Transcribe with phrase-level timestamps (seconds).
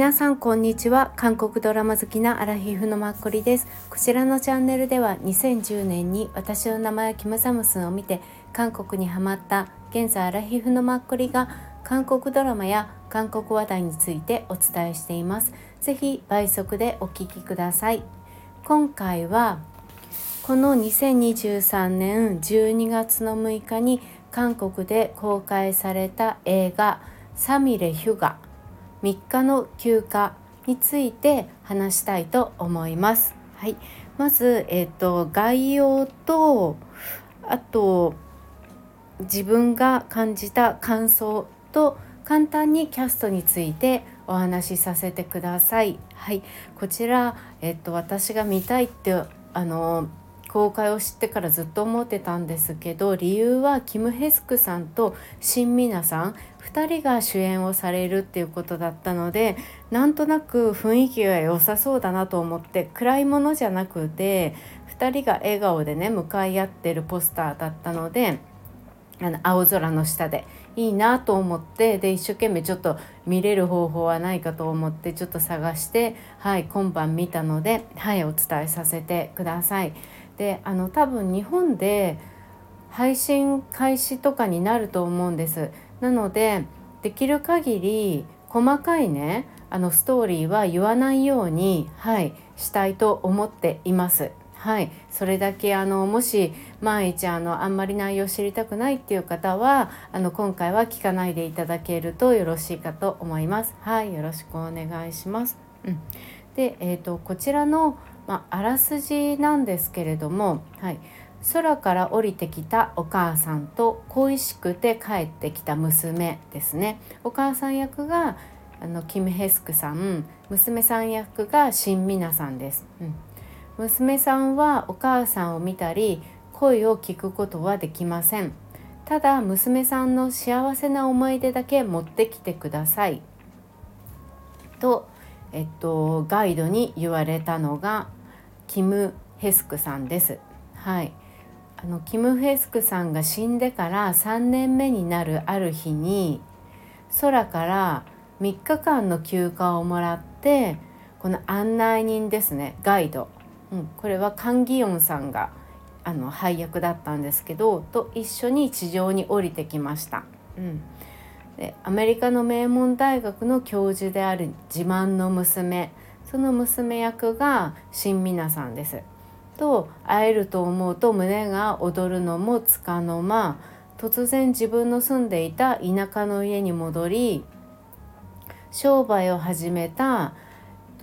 [0.00, 1.12] 皆さんこんにちは。
[1.14, 3.66] 韓国ドラマ好きなアラヒフのマッコリです。
[3.90, 8.22] こちらのチャンネルでは2010年に私の名前はキムサムスンを見て
[8.54, 11.50] 韓国にハマった現在アラヒフのマッコリが
[11.84, 15.52] 韓国ドラマや韓国話題についてお伝えしています。
[15.82, 18.02] ぜひ倍速でお聞きください。
[18.64, 19.58] 今回は
[20.44, 27.02] この2023年12月の6日に韓国で公開された映画
[27.36, 28.38] 「サミレ・ヒュガ」
[29.02, 30.36] 3日の休暇
[30.66, 33.34] について話したいと思います。
[33.56, 33.76] はい、
[34.18, 36.76] まず、えーと、概要と
[37.42, 38.14] あと
[39.20, 45.98] 自分が感じた感想と簡単にキャストについてお話しさせてください。
[46.14, 46.42] はい、
[46.78, 49.14] こちら、えっと、私が見たいって
[49.52, 50.08] あの
[50.52, 56.34] 公開を知ってからずっと思ってたんですけど理由はキム・ヘスクさんとシン・ミナさん
[56.74, 59.56] 2人が主演をされるっていうことだったので
[59.92, 64.56] なんとなく雰囲気が良さそうだなと思って暗いものじゃなくて
[64.98, 68.40] 2人が笑顔でね向かい合ってるポスターだったので
[69.22, 79.92] あの青空の下でいいなと思ってで一生懸命ちょっと見れる方法はないかと思ってちょっと探してはい今晩見たのではいお伝えさせてください。
[80.40, 82.18] であの多分日本で
[82.88, 85.70] 配信開始とかになると思うんです。
[86.00, 86.64] なので
[87.02, 94.30] できる限り細かいねあのストーリーは言わないようにはいしたいと思っています。
[94.54, 103.74] はいそれだけあのもし万一あのあんまり内容知りたくないっていう方はあの今回は聞かないでいただけるとよろしいかと思います。
[103.82, 105.58] はいよろしくお願いします。
[105.84, 106.00] うん、
[106.56, 107.98] で、えーとこちらの
[108.30, 111.00] まあ、あらすじなんですけれども、はい、
[111.52, 117.00] 空から降りてきたお母さんと恋しくて帰ってきた娘ですね。
[117.24, 118.36] お母さん役が
[118.80, 120.24] あのキム・ヘスクさん。
[120.48, 123.14] 娘さん役がシン・ミナさんです、うん、
[123.78, 126.22] 娘さんはお母さんを見たり
[126.52, 128.52] 声を聞くことはできません。
[129.06, 133.22] ただ娘さんの幸せな思い出だけ持ってきてください。
[134.78, 135.08] と、
[135.50, 138.06] えっと、ガイドに言われたのが
[138.70, 140.38] キム・ヘスクさんです。
[140.76, 141.12] はい、
[141.76, 146.40] あのキム・ヘスクさんが死んでから3年目になるある日に
[147.20, 148.04] 空から
[148.40, 150.76] 3日間の休暇をもらって
[151.18, 153.26] この案内人ですねガイド、
[153.72, 155.50] うん、これはカン・ギヨンさんが
[156.04, 160.22] あの配役だったんですけどと一緒に地上に降りてきました。
[160.56, 160.80] うん
[161.56, 165.90] でアメリカの名門大学の教授である自慢の娘
[166.30, 169.02] その娘役が新皆さんです。
[169.58, 173.58] と会えると思うと胸が躍るのもつかの間
[173.98, 177.44] 突然自分の住んでいた田舎の家に戻り
[178.70, 180.32] 商売を始めた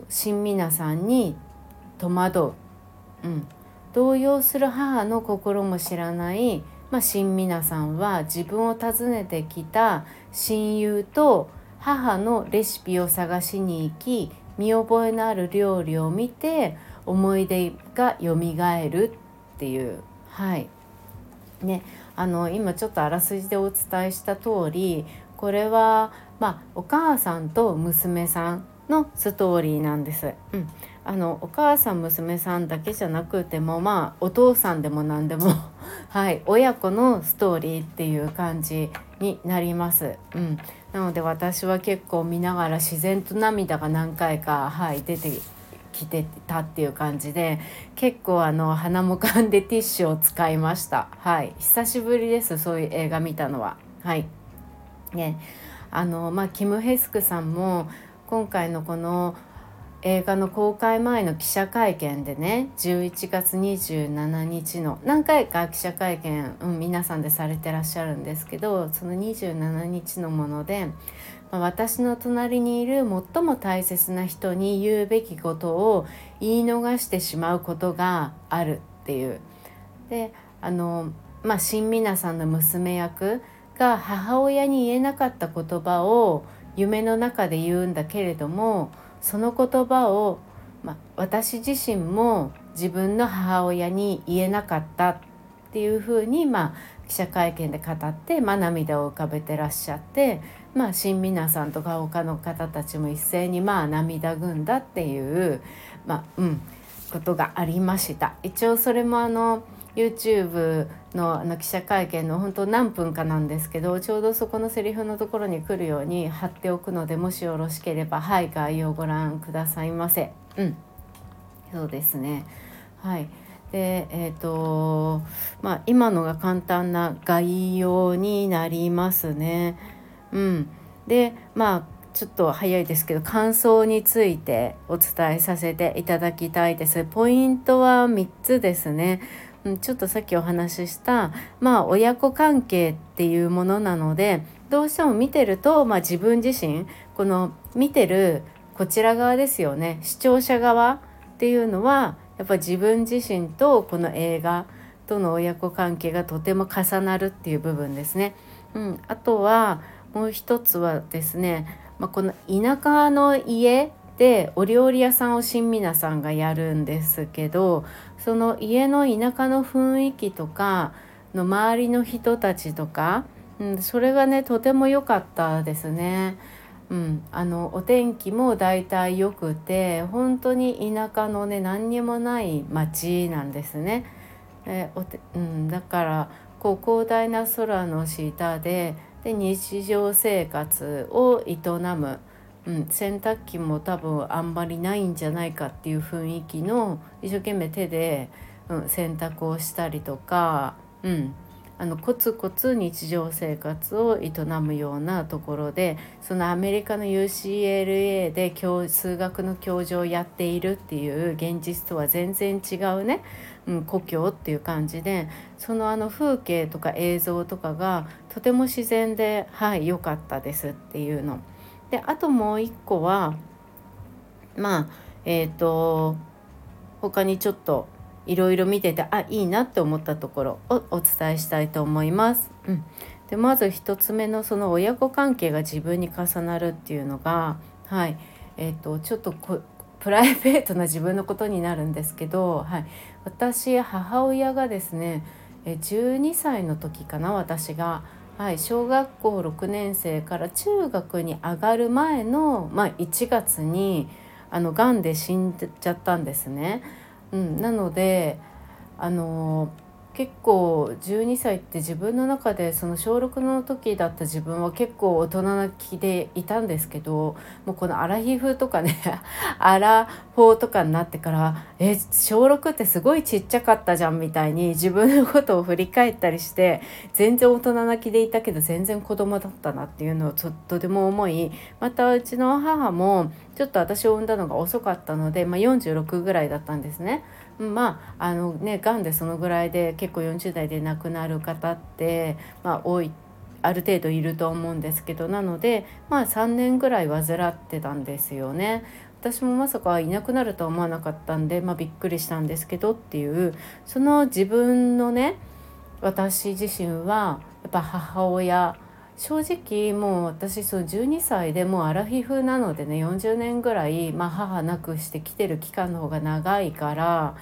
[0.10, 1.36] 新皆さんに
[2.00, 2.54] 戸惑う、
[3.26, 3.48] うん、
[3.94, 19.12] 動揺する母の心も知らない、まあ、新皆さんは自分を訪ねてきた親友と母のレシピを探しに行き見覚えのある料理を見て思い出がよみがえる
[19.56, 20.02] っていう。
[20.30, 20.70] はい。
[21.62, 21.82] ね
[22.16, 25.06] あの今ちょっとあらすじでお伝えした通り
[25.38, 30.34] これはまあお母さんと娘さんのストーリーなんです。
[30.54, 30.70] うん、
[31.08, 35.54] あのお母さん娘さんだけじゃなくてもまあお父さんでも何でも
[36.10, 38.92] はい親子のストーリーっていう感じ
[39.22, 40.18] になります。
[40.36, 40.58] うん、
[40.92, 45.32] なので私は結構見ながら自然と涙が何回か、はい、出て
[45.94, 47.62] きてたっていう感じで
[47.96, 51.08] 結構あの鼻もかんでティッシュを使いました。
[51.20, 53.78] はい、久しぶりですそういう映画見たのは。
[54.04, 54.28] はい
[55.14, 55.40] ね
[55.90, 57.88] あのまあ、キム・ヘスクさんも
[58.28, 59.36] 今回のこの
[60.04, 70.92] 映画の公開前の記者会見でね11月27日の何回か記者会見、うん、皆さんでされてらっしゃるんですけどその27日のもので、
[71.52, 76.06] まあ、私の隣にいる最も大切な人に言うべきことを
[76.40, 79.40] 言い逃してしまうことがあるっていう。
[80.10, 81.12] であの
[81.44, 83.42] まあ新皆さんの娘役
[83.78, 86.46] が母親に言えなかった言葉を
[86.78, 90.40] 夢の中で言うんだけれどもその言葉を、
[90.84, 95.18] ま私自身も自分の母親に言えなかったっ
[95.74, 100.42] ていうふうに、まあ、記者会見で語って、まあ、涙を浮かべてらっしゃって、
[100.76, 105.62] まあ、新皆さんとか他の方たちも一斉に、まあ、涙ぐんだっていう、
[106.06, 106.62] まあ、うん、
[107.12, 108.36] ことがありました。
[108.44, 109.64] 一応それもあの
[109.98, 120.32] YouTube のあの記者会見の本当何分かなんですけどちょうどそこのセリフのところに来るように貼っておくのでもしよろしければはい概要をご覧くださいませ。
[120.56, 120.78] うん
[121.74, 122.46] そうですね
[123.02, 123.28] はい
[123.72, 125.22] でえーと
[125.62, 129.78] まあ、今のが簡単な概要になりますね。
[130.32, 130.70] うん、
[131.08, 137.04] でまあちょっと早いですけど感想についてお伝えさせていただきたいです。
[137.04, 139.22] ポイントは3つですね。
[139.76, 146.86] ちょっとさっきお話ししたまあ親子関係っていうものなのでどうしても見てると、まあ、自分自身
[147.16, 148.44] この見てる
[148.76, 151.00] こちら側ですよね視聴者側っ
[151.38, 154.66] ていうのはやっぱ自分自身とこの映画
[155.08, 158.36] との親子関係がとても重なるっていう部分ですね。
[158.74, 159.82] うん、あとは
[160.14, 161.66] もう一つはですね
[162.00, 167.86] まあ、この田舎の家でお料理屋さんを新皆さんがやるんですけど
[168.28, 170.92] その家の田舎の雰囲気とか
[171.34, 173.24] の周りの人たちとか、
[173.58, 176.38] うん、それがねとても良かったですね。
[176.90, 184.04] うん、あのお天気もだいたい良くて本当に田舎のね何にもない町なんですね。
[184.66, 191.56] えおてうん、だからこう広大な空の下でで日常生活を営
[191.96, 192.20] む、
[192.68, 198.30] うん、洗濯機も多分あんまりないんじゃないかっていう雰囲気の一生懸命手で、
[198.68, 201.34] うん、洗濯をしたりとか、うん、
[201.78, 204.32] あのコツコツ日常生活を営
[204.62, 213.24] むようなところでそのアメリカの UCLA で教数学の教授をやっているっていう現実とは全然違うね
[213.68, 215.28] うん、故郷っていう感じで
[215.58, 221.42] そのあの風景とか映像とかがとても自然ではい良かったですっていうの。
[221.90, 223.36] であともう一個は
[224.56, 224.88] まあ
[225.26, 226.16] えっ、ー、と
[227.02, 227.88] 他にちょっと
[228.26, 232.52] いろいろ見ててあいいなって思ったところをお伝えしたいと思います。
[232.68, 232.84] うん、
[233.30, 238.18] でまず1つ目のその親子関係が自分に重なるっていうのがはい。
[238.58, 239.34] えーと、ちょっと
[240.00, 242.86] プライベートな自分のことになるんですけど、はい、
[243.24, 245.24] 私母親がですね
[245.66, 248.04] 12歳の時かな私が、
[248.38, 254.08] はい、小学校6年生から中学に上がる前の、まあ、1月に
[254.52, 256.84] あの癌で死んじゃったんですね。
[257.32, 258.38] うん、なので
[259.00, 259.72] あの
[260.18, 267.36] 結構12歳って自分の中でその小6の時だった自分は結構大人な気でいたんですけど
[267.68, 268.98] もうこのアラヒフとかね
[269.60, 276.82] アラフォーとかになってからえ小6ってすごいちっちゃかったじゃんみたいに自分のことを振り返ったりして
[277.14, 287.24] 全然大人な気でいたけど全然子供だったなっていうのをちょっとでも思いまたうちの母もちょっと私を産んだのが遅かったので、まあ、46ぐらいだったんですね。
[287.60, 293.12] まああのねがんでそのぐらいで結構40代で亡くなる方って、まあ、多い
[293.62, 298.84] ある程度いると思うんですけどなのでまあ3年ぐらい患ってたんですよね。
[299.20, 303.56] 私もまさかいなくなるとは思わなかったんで、まあ、びっくりしたんですけどっていう
[303.86, 305.36] その自分のね
[306.02, 308.78] 私自身はやっぱ母親
[309.18, 317.36] 正直もう私その12歳でもうアラフィフなのでね40年ぐらい、まあ、母亡くしてきてる期間の方が長いから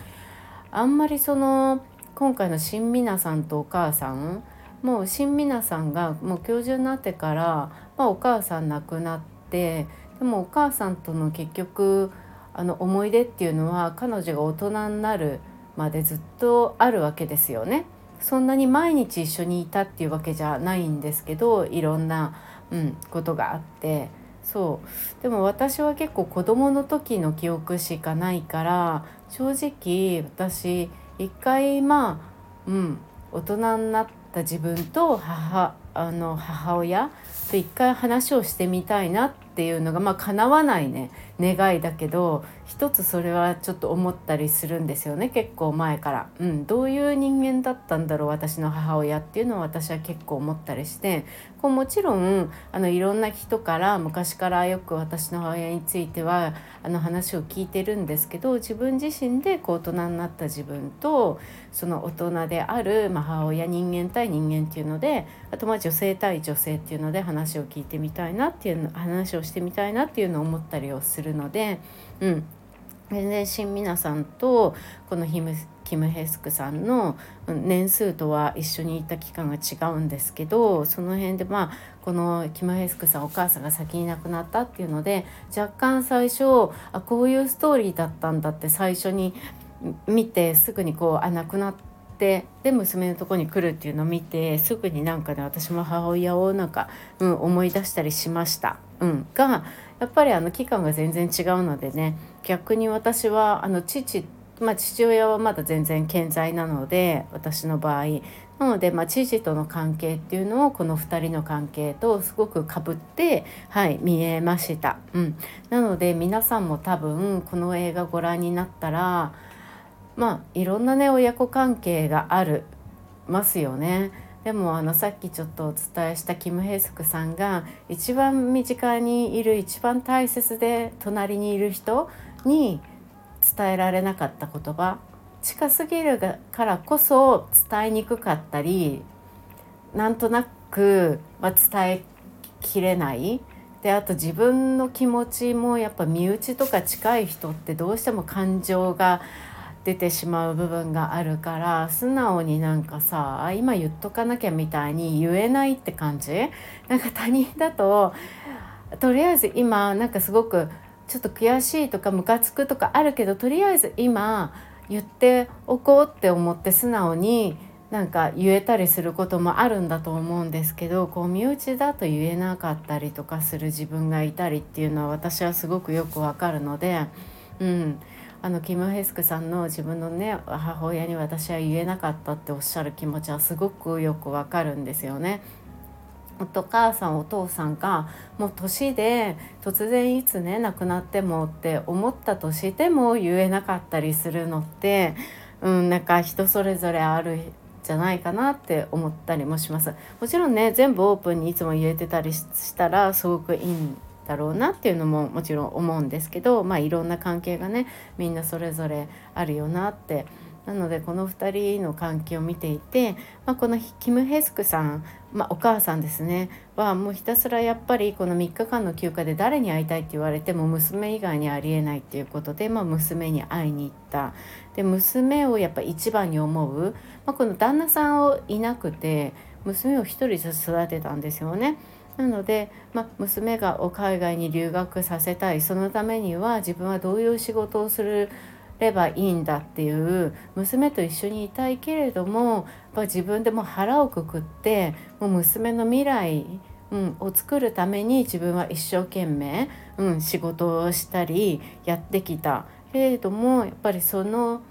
[0.71, 1.85] あんまりその
[2.15, 4.43] 今回の新皆さんとお母さん
[4.81, 7.43] もう新皆さんがもう教授になってから、
[7.97, 9.85] まあ、お母さん亡くなって
[10.19, 12.09] でもお母さんとの結局
[12.53, 15.41] あの思い出っていうのは彼女が大人になる
[15.75, 17.85] までずっとあるわけですよね。
[18.25, 22.35] そんなに毎日一緒にいたっていうわけじゃないんですけどいろんな、
[22.71, 24.09] うん、ことがあって。
[24.43, 24.79] そ
[25.19, 25.21] う。
[25.21, 30.89] でも私は結構子どもの時の記憶しかないから正直私
[31.19, 32.19] 一回ま
[32.67, 32.97] あ、うん、
[33.31, 37.11] 大人になった自分と母あの母親
[37.51, 45.29] と一回話をしてみたいなっていうのがまあ叶わないね願いだけど一つそれはちょっと思ったりするんですよね。
[45.29, 51.25] 結構前から、うん、どういう人間だったんだろう私の母親っていうのは私は結構思ったりして。
[51.65, 56.53] こうもちろんあのいろんな人から昔からよく私の母親については
[56.83, 61.39] あの話を聞いてるんですけど自分自身でこう大人になった自分と
[61.71, 71.79] その大人である、ま、母親人間対人間っていうのであとまあ女性対女性っていうので話を聞いてみたいなっていう話をしてみたいなっていうのを思ったりをするので、
[72.19, 72.43] うん、
[73.09, 74.75] 全然新皆さんと
[75.09, 75.53] このヒム
[75.85, 77.15] キム・ヘスクさんの
[77.47, 89.33] 年数とは一緒にいた期間が違うんですけどその辺でまあこのキム・ヘスクさんお母さんが先に亡くなったっていうので若干最初あこういうストーリーだったんだって最初に
[90.07, 96.87] 見てすぐにこうあ亡くなったってで娘のとこに来るっていうのを見てすぐになんかね私も母親をなんか、
[97.19, 98.77] うん、思い出したりしました。
[99.01, 99.65] うん、が
[99.99, 104.25] やっぱりあの期間が全然違うのでね逆に私はあの父
[104.61, 108.05] まあ、父親はまだ全然健在なので私の場合。
[108.57, 115.37] なので、まあ、父との関係っていうのをこの2人の関係とすごくかぶって、はい、見えました、うん、
[115.69, 119.33] なので皆さんも多分この映画ご覧になったら
[120.15, 122.63] まあいろんなね親子関係がある
[123.27, 124.11] ますよね。
[124.43, 132.11] でもあのさっきちょっとお伝えしたキム・ヘイスクさんが一番身近にいる一番大切で隣にいる人
[132.45, 132.79] に
[133.57, 134.99] 伝えられなかった言葉
[135.41, 136.19] 近すぎる
[136.51, 139.01] からこそ伝えにくかったり
[139.95, 142.03] なんとなく、ま伝え
[142.61, 143.41] きれない
[143.81, 149.21] であと自分の気持ちもやっぱ身内とか近い人ってどうしても感情が
[149.85, 156.49] 出てしまう部分があるから素直になんかさ今言っとかなきゃみたいに言えないって感じ？
[156.89, 158.13] なんか他人だと
[158.99, 160.69] とりあえず今なんかすごく
[161.07, 164.53] ちょっと悔しいとかムカつくとかあるけどとりあえず今
[164.89, 167.55] 言っておこうって思って素直に
[167.91, 177.05] なんか言えたりすることもあるんだと思うんですけどこう身内だと言えなかったりとかする自分がいたりっていうのは私はすごくよくわかるので、
[177.59, 177.99] うん、
[178.45, 185.41] あのキム・ヘスクさんの自分のね母親に私は言えなかったっておっしゃる気持ちはすごくよくわかるんですよね。
[186.39, 195.15] お母さんお父さんがもう年で突然いつね亡くなってもって思ったとしても言えなかったりするのって、
[195.61, 197.39] うん、なんか人それぞれある
[197.81, 203.97] じゃないかなって思ったりもしますもちろんね全部オープンにいつも言えてたりしたらすごくいいん
[204.27, 210.25] だろうなっていうのももちろん思うんですけどまあいろんな関係がねみんなそれぞれあるよなって。
[210.65, 213.15] なのでこの2人の関係を見ていて、
[213.45, 216.49] まあ、このキム・ヘスクさん、まあ、お母さんですね。
[216.75, 224.33] はもうひたすらやっぱりこの3日間の休暇で誰に会いたいって言われても娘以外にありえないっていうことで、まあ、娘に会いに行った。
[224.75, 226.95] で娘をやっぱ一番に思う、
[227.27, 229.33] まあ、この旦那さんをいなくて
[229.65, 231.77] 娘を1人育てたんですよね。
[232.17, 235.61] なので、まあ、娘が海外に留学させたい。
[235.61, 238.29] そのためには自分はどういう仕事をす
[238.79, 246.45] ればいいんだっていう娘と一緒にいたいけれどもや自分でも腹をくくってもう娘の未来、
[246.91, 252.65] うん、を作るために自分は一生懸命、うん、仕事をしたりやってきた。
[252.95, 254.61] けれどもやっぱりその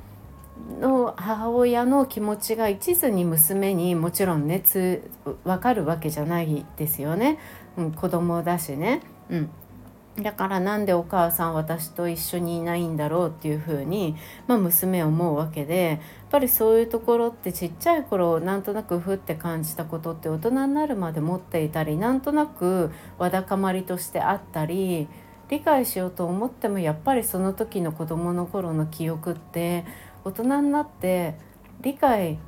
[0.81, 5.11] の母親の気持ちが一途に娘にもちろん熱
[5.45, 7.39] 分かるわけじゃないですよね、
[7.77, 9.01] うん、子供だしね。
[9.31, 9.51] うん
[10.17, 14.15] だからなんでお母さん私と一緒にいないんだろうっていうふうに、
[14.47, 15.99] まあ、娘思うわけでやっ
[16.31, 25.09] ぱりそういうところってちっちゃい頃なんとなくふって感じたことって大人になるまで持っていたりなんとなくわだかまりとしてあったり
[25.49, 29.85] 理解しようと思ってもやっぱりその時の子どもの頃の記憶って
[30.25, 31.35] 大人になって
[31.81, 32.39] 理解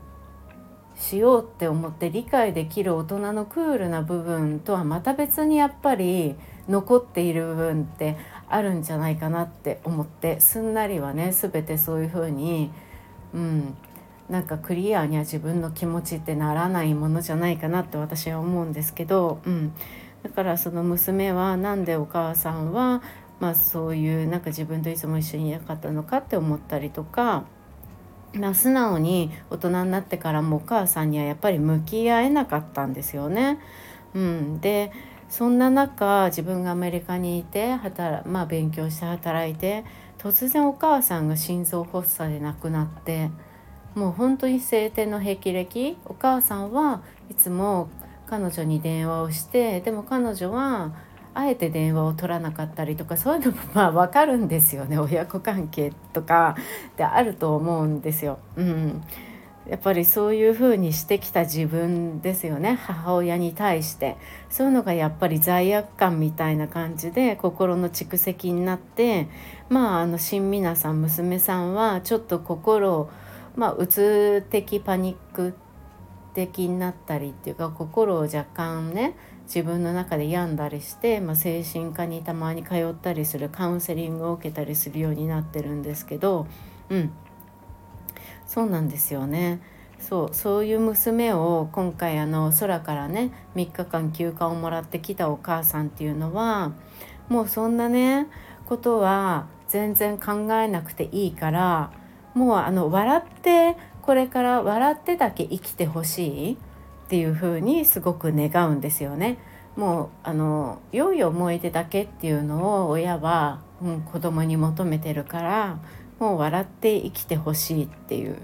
[0.98, 6.36] しようって思って理解できる大人のクールな部分とはまた別にやっぱり
[6.68, 8.16] 残っている部分って
[8.48, 12.70] あるんじゃないかなって思ってすんなりはね全てそういうふうに、
[13.34, 13.76] うん、
[14.30, 19.72] なんかクリアには自分の気持ちってならないものじゃないかなって私は思うんですけど、うん、
[20.22, 23.02] だからその娘は何でお母さんは、
[23.38, 27.44] まあ、そういうなんか自分といつも一緒にいなかったのかって思ったりとか。
[28.38, 33.58] まあ、素直に大人になってからもお母さんにはやっぱり向き合えなかったんですよね。
[34.14, 34.92] うん、で
[35.28, 39.84] そんな中自分がアメリカにいて働、まあ、勉強して働いて
[40.18, 43.30] 突然お母さんが心臓発作で亡くなって
[43.94, 47.88] もう本当に晴天の霹靂お母さんはいつも
[48.26, 50.92] 彼女に電話をしてでも彼女は
[51.36, 54.98] あえて電話を取らなかったりとかそういうのも まあ分かるんですよね。
[54.98, 56.56] 親子関係とか
[56.96, 58.38] であると思うんですよ。
[58.56, 59.02] うん、
[59.68, 62.78] やっぱりそういうふうにしてきた自分ですよね。
[62.82, 64.16] 母親に対して。
[64.48, 69.28] そういうのがやっぱり罪悪感みたいな感じで心の蓄積になって
[69.68, 73.10] まああの新皆さん娘さんはちょっと心を
[73.54, 75.54] まあうつ的パニック
[76.32, 79.16] 的になったりっていうか心を若干ね
[79.46, 86.46] 自分の中で病んだりして、まあ、精神科にたまに通ったりするカウンセリングを受けたりするようになってるんですけど
[86.90, 87.12] うん
[88.46, 89.60] そうなんですよね。
[89.98, 96.72] そうそういう娘を今回あの空からね3日間休暇をもらってきたお母さんっていうのは
[97.28, 98.28] もうそんなね
[98.66, 101.90] ことは全然考えなくていいから
[102.34, 106.58] もうあの笑ってこれから笑ってだけ生きてほしい
[107.06, 109.38] っていうふにすごく願うんですよね。
[109.76, 115.78] もうあの良い思い出だけっていうのを親は、うん、子供に求めてるから
[116.18, 118.38] もう笑って生きてほしいっていう、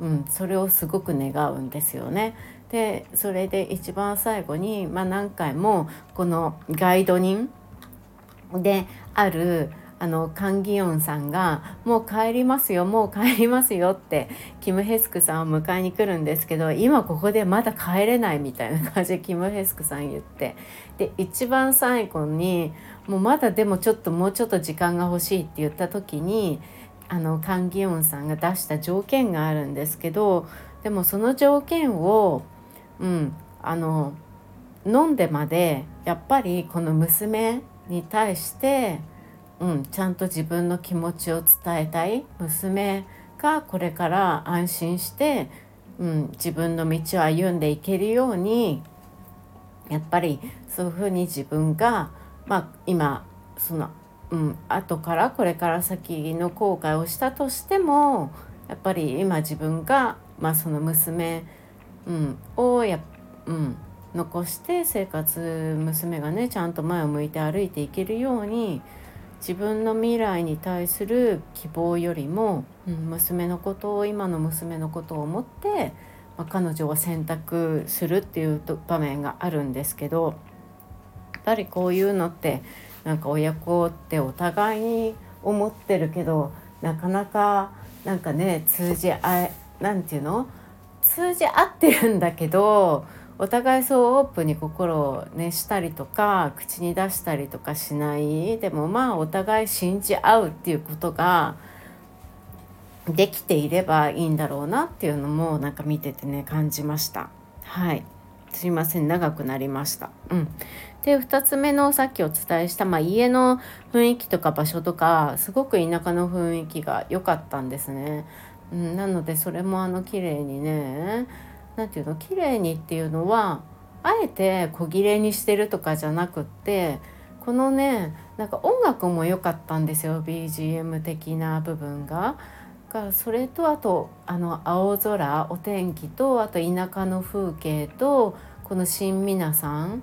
[0.00, 2.34] うん、それをすごく願うんですよね。
[2.70, 7.50] でそれで一番最後に、まあ、何回もこのガイド人
[8.52, 14.28] であるあのカン・ギヨンさんが「もう帰りますよもう帰りますよ」って
[14.60, 20.56] キム・ヘスクさんを迎えに来るんですけど今ここでまだ帰れないみたいな感じでキム・ヘスクさん言って。
[20.98, 22.72] で一番最後に
[23.06, 26.60] もうまだでもちょっともうちょっと時間が欲しいって言った時に
[27.08, 30.46] あのカン・ギヨンさんが出した条件があるんですけど
[30.82, 32.42] でもその条件を
[33.00, 34.12] うんあの
[34.84, 39.00] 飲んでまでやっぱりこの娘に対して
[39.60, 42.24] うん、ちゃんと自分の気持ちを伝えたい。
[42.38, 43.04] 娘
[43.38, 45.48] がこれから安心して、
[45.98, 48.82] うん、自分の道を歩んでいけるように
[49.88, 50.38] やっぱり
[50.68, 52.10] そういうふうに自分が、
[52.46, 53.90] まあ、今その、
[54.30, 58.30] うん、後からこれから先の後悔をしたとしても
[58.68, 61.44] やっぱり今自分が、まあ、その娘、
[62.06, 63.00] うん、をや、
[63.46, 63.76] うん、
[64.14, 68.82] 残して生活娘がねちゃんと前を向いて歩いていけるように
[69.40, 75.92] 自分の未来に対する希望よりも、うん、娘のことを今の娘のことを思って、
[76.36, 80.34] まあ、彼女は選択するっていう場面があるんですけど
[81.34, 82.62] やっぱりこういうのって
[83.04, 86.52] なんか親子ってお互いに思ってるけど
[86.82, 87.72] なかなか
[88.04, 90.48] なんかね通じ合えなんていうの？
[91.00, 93.06] 通じ合ってるんだけど
[93.40, 98.58] お互いそうオープンに心をねしたりとか口に出したりとかしない。
[98.58, 101.56] でもまあお互い信じ合うっていうことが
[103.08, 107.30] できていればいいんだろうなっていうのもなんか見ててね感じました。
[107.62, 108.04] はい。
[108.52, 110.10] すいません長くなりました。
[110.30, 110.48] うん。
[111.02, 113.60] で2つ目のさっきお伝えした、まあ、家の
[113.92, 118.26] 雰囲気とか場所とかすごく田舎の雰囲気が良かったんですね、
[118.72, 121.26] うん、なのでそれもあの綺麗にね
[121.78, 122.16] 何て言うの？
[122.16, 123.62] 綺麗にっていうのは
[124.02, 126.98] あえて小切れにしてるとかじゃなくって
[127.40, 132.36] このねなんか音楽も良かったんですよ BGM 的な部分が。
[132.92, 140.02] がそれとあとあの青空お天気とあと田舎の風景とこの新皆さん、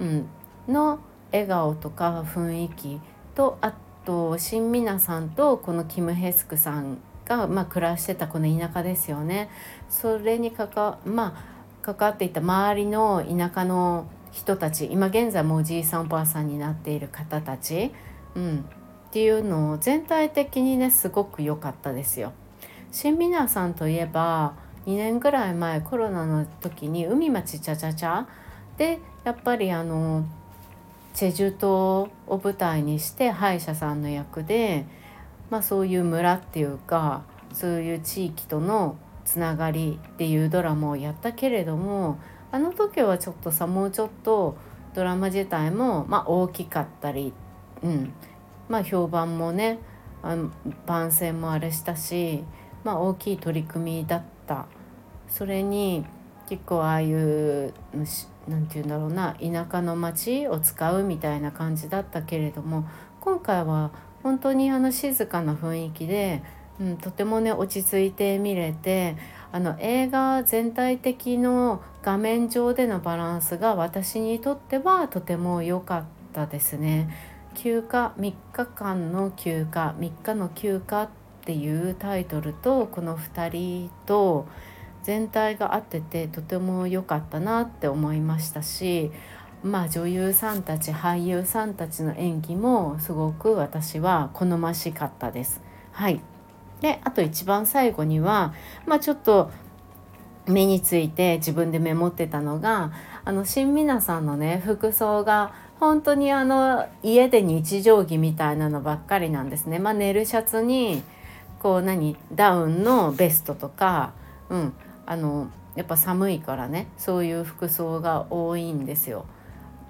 [0.00, 0.28] うん、
[0.68, 0.98] の
[1.32, 3.00] 笑顔とか雰囲気
[3.34, 3.72] とあ
[4.04, 9.50] と新皆さんとこのキム・ヘスクさんが、まあ、暮らしてたこの田舎ですよね。
[9.88, 17.90] それにかか,、まあ、関わっていた周りの田舎の人たち今現在もおじいさんおばあさんになっている方たち、
[18.34, 18.66] うん、
[19.08, 22.32] っていうのを全体的にねすごく良かったですよ。
[22.92, 24.54] 新皆さんといえば
[24.86, 28.26] 2年ぐらい前コロナの時に海町チャチャチャ
[28.78, 30.24] でやっぱりあの
[31.12, 34.86] チェジュ島を舞台にして歯医者さんの役で
[35.50, 42.18] まあ、そういう村っていうかそういう地域とのつながりっていうドラマをやったけれども
[42.52, 44.56] あの時はちょっとさもうちょっと
[44.94, 47.34] ドラマ自体も、まあ、大きかったり、
[47.82, 48.12] うん。
[48.68, 49.78] まあ、評判もね
[50.22, 50.36] あ
[50.86, 52.42] 番宣もあれしたし、
[52.82, 54.66] まあ、大きい取り組みだった。
[55.28, 56.04] それに
[56.48, 57.74] 結構ああいう
[58.48, 62.88] 何て言うんだろうな田舎の町を使うみたいな感じだったけれども
[63.20, 63.90] 今回は
[64.26, 66.42] 本当にあの静かな雰囲気で、
[66.80, 69.16] うん、とてもね落ち着いて見れて
[69.52, 77.08] あの映画全体的の画面上でのバランスが私にとってはとても良かったですね。
[77.54, 81.08] 休暇3日間の休暇3日の休暇っ
[81.44, 84.48] ていうタイトルとこの2人と
[85.04, 89.12] 全体が合っててとても良かったなって思いましたし
[89.62, 95.60] まあ、女優さんたち俳優さんたちの演技もすごく私は好ましかったです。
[95.92, 96.20] はい、
[96.80, 98.54] であと一番最後には、
[98.86, 99.50] まあ、ちょっと
[100.46, 102.92] 目について自分でメモってたのが
[103.24, 109.78] あの新皆さんのね服装が本当にあの家で日常着みたいなのばっかりなんですね。
[109.78, 111.02] まあ、寝るシャツに
[111.58, 114.12] こう何ダウンのベストとか、
[114.48, 114.72] うん、
[115.04, 119.26] あのやっぱ寒いからねそういう服装が多いんですよ。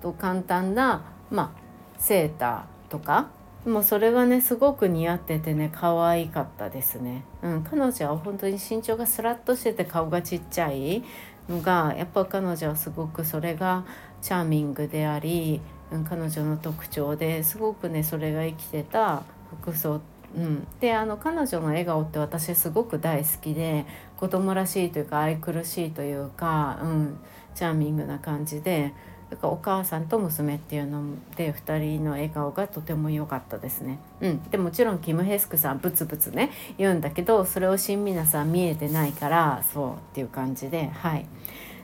[0.01, 3.29] と簡単な、まあ、セーターとか。
[3.67, 11.03] もうそれがねすごく似合っててね可愛かったですね、うん、彼女は本当に身長がスラッとしてて顔がちっちゃい
[11.49, 13.85] のがやっぱ彼女はすごくそれが
[14.23, 19.25] チャーミングであり、うん、彼女の特徴ですごくねそれが生きてた
[19.63, 20.01] 服装。
[20.37, 23.87] うん、であの彼女の笑顔って私すごく大好きで
[24.19, 27.19] 子供らしいというか愛くるしいというか、うん、
[27.55, 28.93] チャーミングな感じで
[29.31, 31.03] だからお母さんと娘っていうの
[31.37, 33.99] で2人の笑顔がとても良かったですね。
[34.21, 41.27] うん、でもちろんキム・ヘスクさんブツブツね言うんだけどそれを新皆さん見えてないからそうっていう感じではい。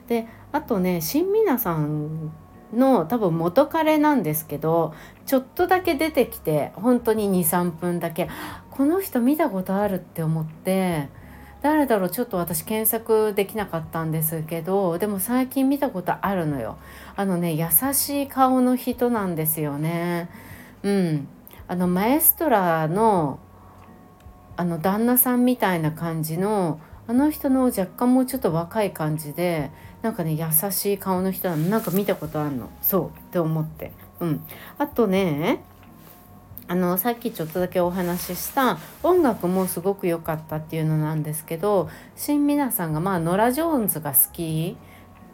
[0.06, 2.32] であとね新皆さん
[2.72, 4.94] の多分元彼なんですけど
[5.26, 8.28] ちょっとだけ出てきて本当に23分だけ
[8.70, 11.08] この人見たことあるって思って
[11.62, 16.76] 誰だろうちょっと私検索できなかったんですけどでも最近見たことあるのよ。
[17.14, 20.28] あのね優しい顔の人なんですよね。
[20.82, 21.28] うん。
[21.68, 23.38] あのマエストラの
[24.56, 29.70] あの旦那さんみたいな感じのあの人の若干もうちょっと若い感じで
[30.02, 31.68] なんかね優しい顔の人なの。
[31.68, 32.70] なんか見たことあるの。
[32.82, 33.06] そう。
[33.06, 33.92] って思って。
[34.18, 34.44] うん。
[34.78, 35.62] あとね
[36.68, 44.76] あのさっきちょっとだけお話しした音楽もすごく良かったっていうのなんですけど新皆さんがまあノラ・ジョーンズが好き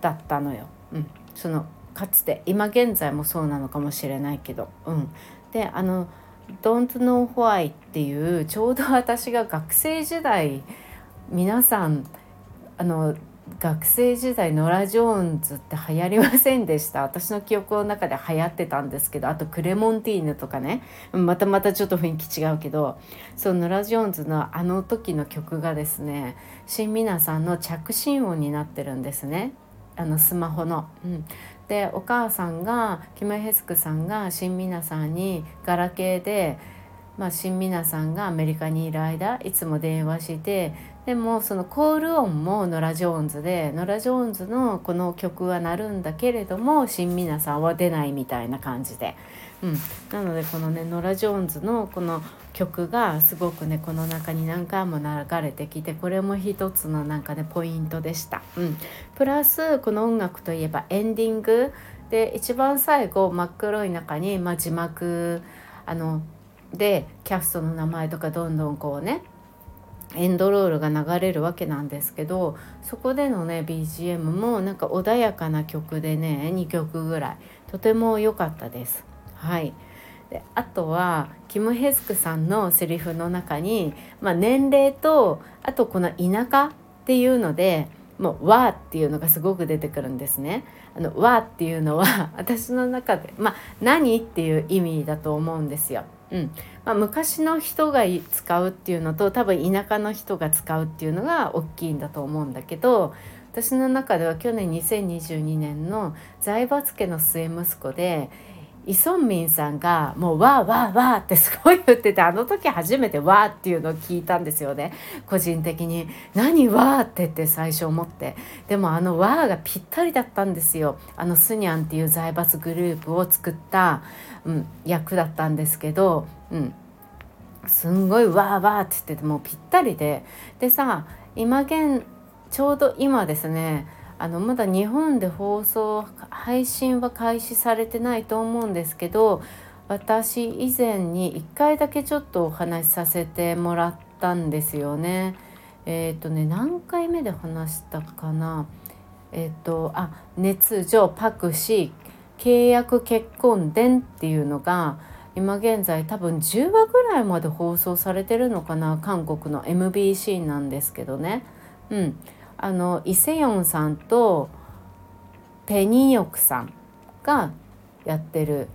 [0.01, 0.67] だったのよ。
[0.93, 4.69] うん、そのかつて今現在もそうなのかもしれないけど。
[4.87, 5.09] うん、
[5.53, 6.09] であの
[6.63, 10.63] 「Don't Know Why」っていうちょうど私が学生時代
[11.29, 12.07] 皆さん
[12.79, 13.15] あの
[13.61, 17.03] 学生時代ノラ・ジョーンズって流行りませんでした？
[17.03, 20.83] 私の記憶の中で流行ってたんですけどあとクレモンティーヌとかね。
[21.13, 22.99] またまたちょっと雰囲気違うけど
[23.37, 29.53] そのノラ・ジョーンズのあの時の曲がですね新皆さんの着信音になってるんですね。
[29.97, 30.87] あのスマホの。
[31.05, 31.25] うん、
[31.67, 36.59] でお母さんがキム・ヘスクさんが新皆さんにガラケーで
[37.19, 40.73] まあ、新皆さんがアメリカにいる間いつも電話して
[41.09, 49.17] でもそのコール音もノラ・ジョーンズでノラ・ジョーンズのこの曲は鳴るんだけれども新皆さんは出ないみたいな感じで、
[49.63, 49.77] うん、
[50.13, 58.43] なのでこのねノラ・ジョーンズのこの曲がすごくねこの中に何回も流れてきてこれも一つのなんかねポイントでした。
[58.59, 58.77] うん、
[59.15, 61.73] プラスこの音楽といえばエンディング
[62.11, 65.41] で一番最後真っ黒い中に、まあ、字幕
[65.87, 66.21] あの
[66.75, 69.23] でキャストの名前とかどんどんこうね
[70.15, 77.37] エンドロールが流れるわけなんですけどそこでのね BGM もなんか穏やかな曲でね2曲ぐらい
[77.71, 79.05] とても良かったです。
[79.35, 79.73] はい
[80.31, 86.71] であとはキム・ヘスクさんのセリフの中に、まあ、年齢とあとこの田舎っ
[87.07, 90.65] ていうのでもう「わ」っていうのがすごく出てくるんですね。
[90.97, 96.05] あの「わ」っていうのは 私の中で「まあ、何?」っていう意味だと思うんですよ。
[96.31, 96.51] うん。
[96.85, 103.15] まあ、昔の人が使うっていうのと多分田舎の人が使うっていうのが大きいんだと思うんだけど
[103.53, 108.31] 私の中では去年2022年の財閥家の末息子で
[108.89, 114.95] イ・ソンミンさんがもう「わーわーわー」ってすごい言っててあの時初めて「わー」っていうのを聞いたんですよね。
[115.27, 118.35] 個人的に「何わー」ってって最初思って。
[118.67, 120.97] でもあの「わー」がぴったりだったんですよ。
[121.17, 124.01] あのスニャンっていう財閥グループを作った、
[124.47, 126.73] うん、役だったんですけど、うん、
[127.67, 130.25] すんごい「わーわー」って言っててもうぴったりで。
[130.61, 131.05] でさ
[131.37, 132.05] 今現
[132.51, 133.87] ちょうど今ですね
[134.21, 139.43] あのまだ日本で放送配信は開始されてないと思うんですけど
[139.87, 145.35] 私以前に1回だけちょっとお話しさせてもらったんですよね。
[145.87, 148.67] えっ、ー、とね何回目で話したかな？
[149.33, 154.99] えっ、ー、とあ熱情パクシー契約結婚伝っていうのが
[155.37, 158.99] 今現在多分10話ぐらいまで放送されてるのかな？
[159.01, 161.45] 韓国の MBC なんですけどね。
[161.91, 162.19] うん、
[162.59, 164.51] あのイ・セヨンさんと
[165.67, 166.73] ペニーヨクさん
[167.23, 167.53] が
[168.05, 168.69] やってる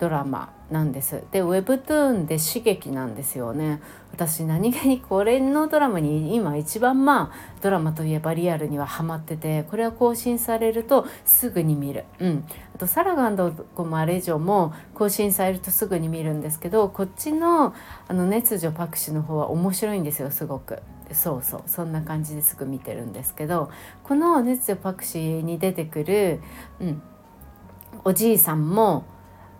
[0.00, 1.24] ドラマなんです。
[1.30, 3.80] でウェブトゥーンで刺激なんですよね。
[4.12, 12.04] 私何気にこれのドラマに今一番まあドラマといえばリアルにはハマっててこれは更新されるとすぐに見る。
[12.18, 12.44] うん。
[12.78, 17.74] あとサラガンドコマレジョも更新されるとすぐに見るんですけどこっちの
[18.06, 20.80] あの熱女パクシの方は面白いんですよすごく。
[21.10, 21.62] そうそう。
[21.66, 23.72] そんな感じですぐ見てるんですけど
[24.04, 26.40] この熱女パクシーに出てくる、
[26.78, 27.02] うん、
[28.04, 29.06] おじいさんも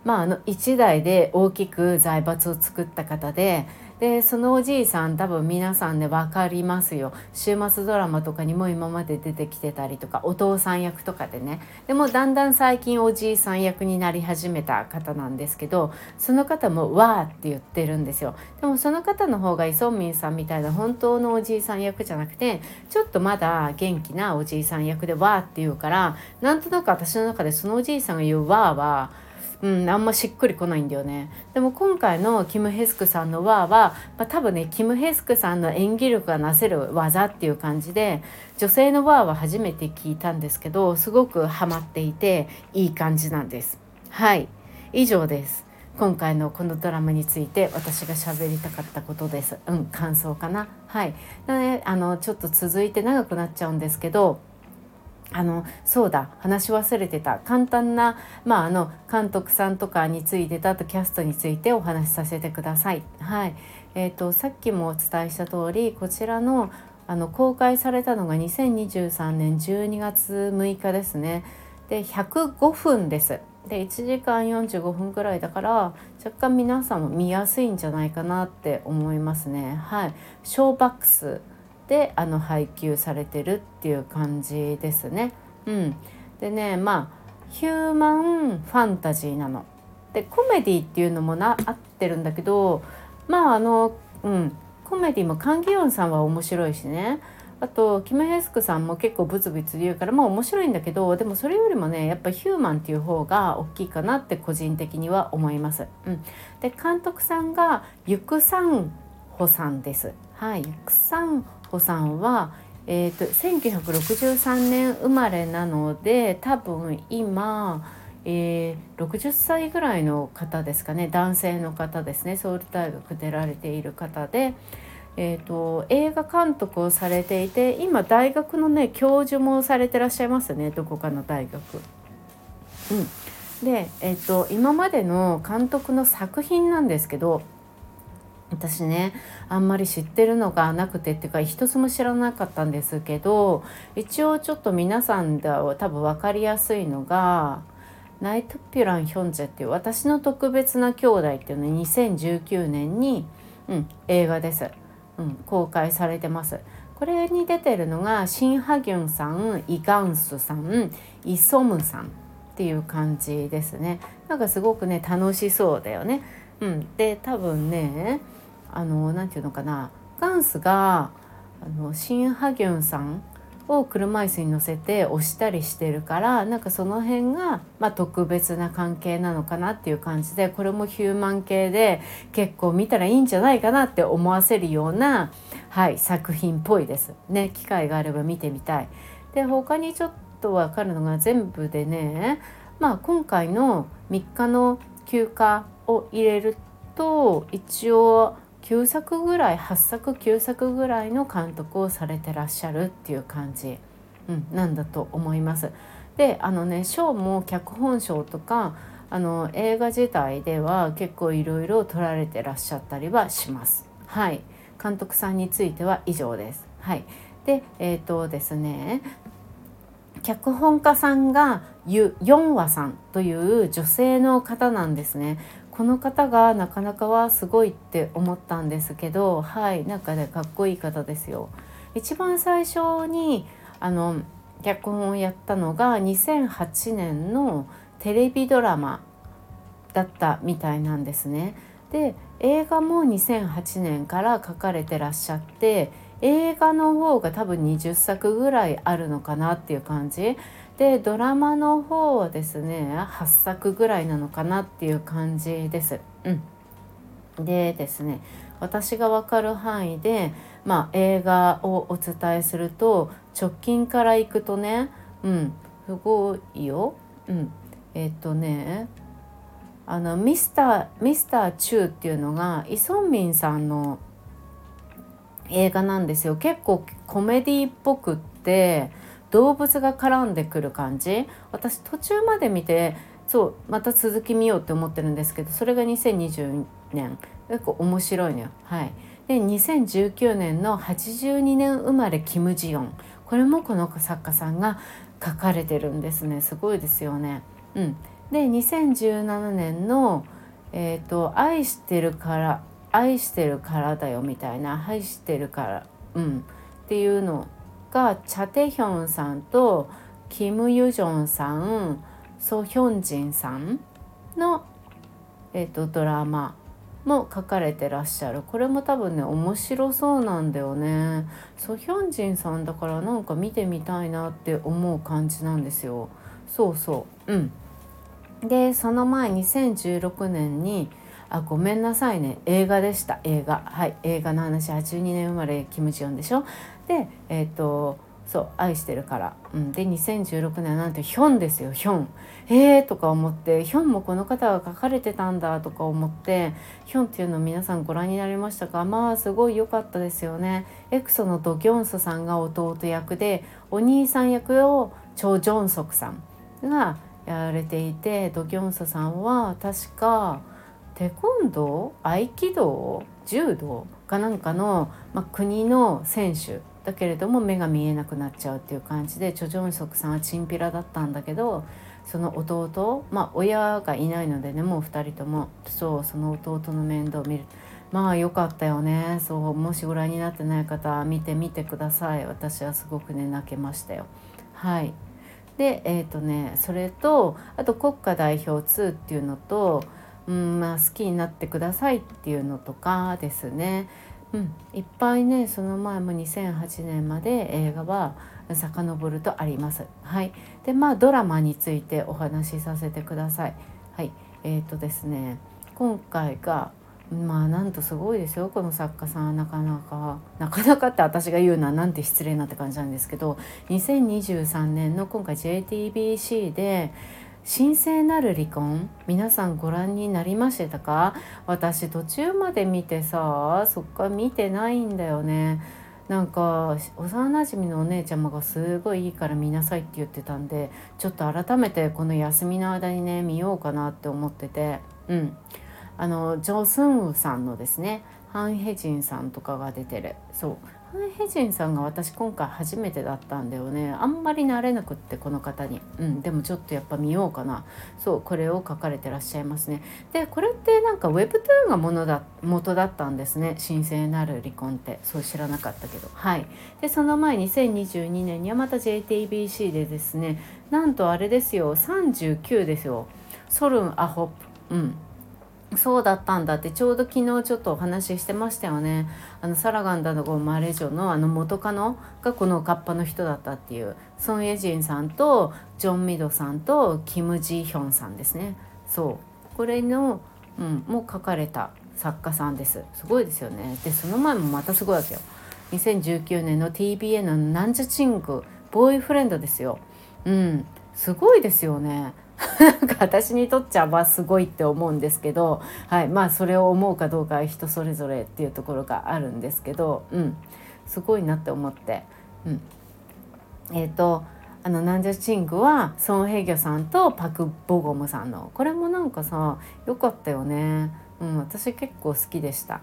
[0.05, 3.67] まあ、あの1代で大きく財閥を作った方で
[4.01, 7.13] でそのおじいさん多分皆さんね分かりますよ。
[7.35, 11.61] 週末ドラマとかにも今まで出てきてたりとかお父さん役とかでね。
[11.89, 18.37] でもだんだん最近おじいさん役になり始めた方なんですけどその方も「わー」って言ってるんですよ。
[18.61, 29.11] でもその方の方がイ・ソンミンさんみたいな本当のおじいさん役じゃなくてちょっとまだ元気なおじいさん役で「わー」って言うからなんとなく私の中でそのおじいさんが言う「わー」は
[29.61, 31.31] うん、あんましっくりこないんだよね。
[31.53, 38.23] でも今回のキム・ヘスクさんのワーは、まあ、多分ねキム・ヘスクさんの演技力がなせる技っていう感じで
[38.57, 43.79] 女性のワーは初めて聞いたんですけどすごくハマっていていい感じなんです。
[44.11, 44.49] はい。
[44.93, 45.67] 以上です。
[45.99, 49.59] 今回のこのドラマについて私が喋りたかったことです。
[49.67, 50.69] うん感想かな。
[50.87, 51.15] はい。
[51.49, 54.39] ねあのちょっと続いて長くなっちゃうんですけど
[55.33, 63.03] あのそうだ話し忘れてた簡単な、まあ、あの監督さんとかについてとあとキャストについてお話しさせてください。
[63.21, 63.55] はい
[63.95, 66.71] えーと、さっきもお伝えした通りこちらの
[67.07, 71.43] あの公開されたのが2023年12月6日ですね。
[71.89, 73.41] で105分です。
[73.67, 79.77] で1時間45分くらいだから若干皆さんも見やすいんじゃないかなって思いますね。
[79.77, 81.41] はい、ショーバックス
[81.89, 85.33] であの配給されてるっていう感じですね。
[85.67, 85.97] うん、
[86.41, 87.19] でねまあ
[87.51, 89.65] ヒューマンファンタジーなの。
[90.13, 92.83] でコメディっていうのもな合ってるんだけど
[93.27, 94.53] まああのうん
[94.85, 97.21] コメディもカン・ギヨンさんは面白いしね
[97.61, 105.87] あとキム・ヘスクさんも結構ブツブツ言うからまあ面白いんだけどでもそれよりもねやっぱヒューマンっていう方が大きいかなって個人的には思います。
[106.07, 106.23] うん、
[106.61, 108.93] で監督さんがユクサン
[109.33, 110.13] ホさんです。
[110.35, 112.53] はい、ユクサンホさんは、
[112.87, 117.87] えーと、1963年生まれなので多分今、
[118.25, 121.09] えー、60歳ぐらいの方ですかね。
[121.09, 122.37] 男性の方ですね。
[122.37, 124.55] ソウル大学出られている方で、
[125.17, 130.71] えーと、映画監督をされていて今大学のね教授もされてらっしゃいますね。
[130.71, 131.59] どこかの大学。
[132.93, 133.65] うん。
[133.65, 137.43] で、えーと今までの監督の作品なんですけど
[138.51, 139.13] 私ね
[139.49, 143.63] あんまり知ってるのがなくてっていうか一つも知らなかったんですけど
[143.95, 147.63] 一応ちょっと皆さんでは多分分かりやすいのが
[148.21, 153.25] ナイトピュラン・ヒョンジェっていう私の特別な兄弟っていうのは2019年に、
[153.69, 154.71] うん、映画です、
[155.19, 156.59] うん、公開されてます。
[156.97, 160.91] これに出てるのがシン・ハギュンさんイ・ガンスさん
[161.25, 162.09] イ・ソムさんっ
[162.57, 164.01] ていう感じですね。
[164.27, 166.23] なんかすごくね楽しそうだよね。
[166.61, 168.21] うん、で多分ね
[168.73, 171.11] あの何て言うのかなガンスが
[171.61, 173.23] あのシン・ハギョンさん
[173.69, 182.01] を車椅子に乗せて押したりしてるからなんかその辺が、まあ、特別な関係なのかなっていう感じでこれもヒューマン系で
[182.33, 185.33] 結構見たらいいんじゃないかなって思わせるような、
[185.69, 187.15] はい、作品っぽいです。
[187.29, 188.89] ね機会があれば見てみたい。
[189.35, 192.41] で他にちょっと分かるのが全部でね、
[192.81, 196.57] まあ、今回の3日の休暇を入れる
[196.95, 198.37] と一応
[198.69, 203.79] 9作ぐらい8作9作ぐらいの監督をされてらっしゃるっていう感じ、
[204.29, 205.73] うん、なんだと思います。
[206.19, 208.77] であのね賞も脚本賞とか
[209.09, 213.89] あの映画自体では結構いろいろ撮られてらっしゃったりはします。
[214.07, 214.43] はい
[214.81, 216.67] 監督さんについては以上です。
[216.81, 217.05] はい、
[217.47, 219.01] でえっ、ー、とですね
[220.23, 225.39] 脚本家さんがユ・ヨンワさんという女性の方なんですね。
[225.79, 231.51] この方がなかなかはすごいって思ったんですけどはいなんかねかっこいい方ですよ。
[231.95, 233.47] 一番最初に
[233.79, 234.17] あの
[234.65, 237.69] 脚本をやったのが2008年の
[238.01, 239.01] テレビドラマ
[239.93, 241.55] だったみたいなんですね。
[241.93, 250.37] で映画も2008年から書かれてらっしゃって映画の方が多分20作ぐらいあるのかなっていう感じ
[250.79, 256.01] でドラマの方はですね8作ぐらいなのかなっていう感じです。
[256.23, 258.21] うん、でですね
[258.61, 260.33] 私が分かる範囲で、
[260.65, 264.91] まあ、映画をお伝えすると直近からいくとね
[265.25, 265.53] うん
[265.87, 266.95] すごいよ。
[267.27, 267.53] うん、
[267.95, 268.89] えっとね
[269.85, 273.99] あのミスターミスターチューっていうのがイ・ソンミンさんの
[275.51, 278.93] 映画なんですよ結構コメディっぽくって
[279.31, 281.27] 動物が絡んでくる感じ？
[281.53, 287.19] 私途中まで見てそうまた続き見ようって思ってるんですけどそれが2020年。
[287.49, 288.49] 結構面白いのよ。
[288.65, 288.93] はい、
[289.27, 292.95] で2019年の82年生まれキム・ジヨン。
[293.25, 294.79] これもこの作家さんが
[295.25, 296.43] 書かれてるんですね。
[296.43, 297.43] すごいですよね。
[297.75, 297.97] うん、
[298.31, 300.27] で2017年の、
[300.73, 302.63] えーと「愛してるから
[302.93, 306.45] 愛してるからだよ」みたいな「愛してるから」うん、
[306.85, 307.47] っていうの
[307.93, 309.89] がチャ・テヒョンさんと
[310.29, 312.05] キム・ユジョンさん
[312.39, 313.81] ソ・ヒョンジンさん
[314.37, 314.65] の、
[315.53, 316.55] えーと、ドラマ
[317.05, 318.43] も書かれてらっしゃる。
[318.43, 321.27] これも多分ね面白そうなんだよね。
[321.57, 326.11] ソ・ヒョンジンさんだからなんか見てみたいなって思う感じなんですよ。
[326.47, 327.33] そうそう。
[327.33, 327.53] うん。
[328.47, 330.91] でその前2016年に
[331.31, 332.39] あごめんなさいね。
[332.47, 333.21] 映画でした。
[333.25, 333.63] 映画。
[333.65, 333.97] はい。
[334.03, 334.71] 映画の話。
[334.71, 336.45] 82年生まれキム・ジヨンでしょ。
[336.89, 341.73] でえっ、ー、とそう愛してるから、うん、で2016年なんてヒョンですよ。
[341.73, 342.09] ヒョン。
[342.51, 343.65] えーとか思って。
[343.65, 346.53] ヒョンもこの方が書かれてたんだとか思って。
[346.85, 348.85] ヒョンっていうの皆さんご覧になりましたか？
[348.85, 350.67] まあすごい良かったですよね。
[350.91, 356.23] エクソのド・ギョンソさんが弟役でお兄さん役をチョ・ジョンソクさん
[356.63, 360.43] がやられていてド・ギョンソさんは確か
[360.97, 362.27] テコンドー？
[362.27, 363.03] 合気道？
[363.25, 363.87] 柔道？
[364.07, 366.61] かなんかの、まあ、国の選手。
[366.89, 371.65] だけれども目が見えなくなっちゃうっていう感じでチョ・ジョンソクさんはチンピラだったんだけど
[372.07, 377.45] その弟まあ親がいないのでねもう2人ともそうその弟の面倒を見る。
[377.93, 382.25] まあ良かったよねそうもしご覧になってない方見てみてください。
[382.25, 384.07] 私はすごくね泣けましたよ。
[384.55, 384.95] はい。
[385.59, 389.85] でえっ、ー、とねそれとあと国家代表2っていうのと、
[390.27, 393.91] うんまあ、好きになってくださいっていうのとかですね。
[394.33, 398.15] うん、いっぱいねその前も2008年まで映画は
[398.53, 399.85] 遡るとあります。
[400.03, 400.33] はい、
[400.65, 403.55] でまあドラマについてお話しさせてください。
[403.97, 404.13] はい
[404.45, 405.39] えーとですね
[405.75, 406.73] 今回が
[407.11, 413.39] まあなんとすごいですよこの作家さんはなかなかなかなかって私が言うのはなんて失礼なって感じなんですけど
[413.71, 416.93] 2023年の今回 JTBC で
[417.51, 418.91] 神聖なる離婚？
[419.07, 421.15] 皆さんご覧になりましたか？
[421.47, 425.63] 私途中まで見てさそっか見てないんだよね。
[426.09, 434.81] なんか幼なじみのお姉ちゃまがすごいいいから見なさいって言ってたんでちょっと改めてこの休みの間にね見ようかなって思ってて。
[435.09, 435.35] うん。
[435.97, 440.17] あのジョ・スンウさんのですねハン・ヘジンさんとかが出てる。
[440.35, 440.57] そう。
[440.91, 443.91] ハン・ヘジンさんが私今回初めてだったんだよね。
[443.91, 445.83] あんまり慣れなくってこの方に。
[445.99, 447.65] うんでもちょっとやっぱ見ようかな。
[447.99, 449.83] そうこれを書かれてらっしゃいますね。
[450.15, 453.57] でこれってなんか Webtoon がものだ元だったんですね。
[453.67, 454.99] 神聖なる離婚って。
[455.03, 456.09] そう知らなかったけど。
[456.15, 456.47] はい。
[456.81, 461.77] でその前2022年にはまた JTBC でですねなんとあれですよ。
[461.77, 463.07] 39ですよ。
[463.51, 464.27] ソルン・アホッ
[464.71, 464.75] プ。
[464.75, 464.95] うん。
[465.77, 469.07] そうだったんだってちょうど昨日ちょっとお話ししてましたよね。
[469.43, 473.95] あのサラガンダのゴマレジョのあの元カノがこのカッパの人だったっていう。
[474.19, 478.57] ソン・エジンさんとジョン・ミドさんとキム・ジヒョンさんですね。
[478.87, 479.19] そ
[479.53, 479.57] う。
[479.57, 480.21] これの、
[480.59, 482.83] うん、も書かれた作家さんです。
[482.95, 483.77] すごいですよね。
[483.85, 485.21] でその前もまたすごいわけよ。
[485.73, 489.79] 2019年の TBA のナンジャチングボーイフレンドですよ。
[490.25, 490.67] うん。
[490.95, 492.15] すごいですよね。
[492.61, 500.37] なんか私にとっちゃまあすごいって思うんですけど、はい、まあそれを思うかどうかは人それぞれっていうところがあるんですけど、うん、
[500.87, 502.05] すごいなって思って、
[502.47, 502.61] うん、
[503.73, 504.25] えっ、ー、と
[504.63, 512.81] あのナンジャチングはソン・ヘギョさんとパク・ボゴムさんのこれもなんかさ良かったよね、うん、私結構好きでした。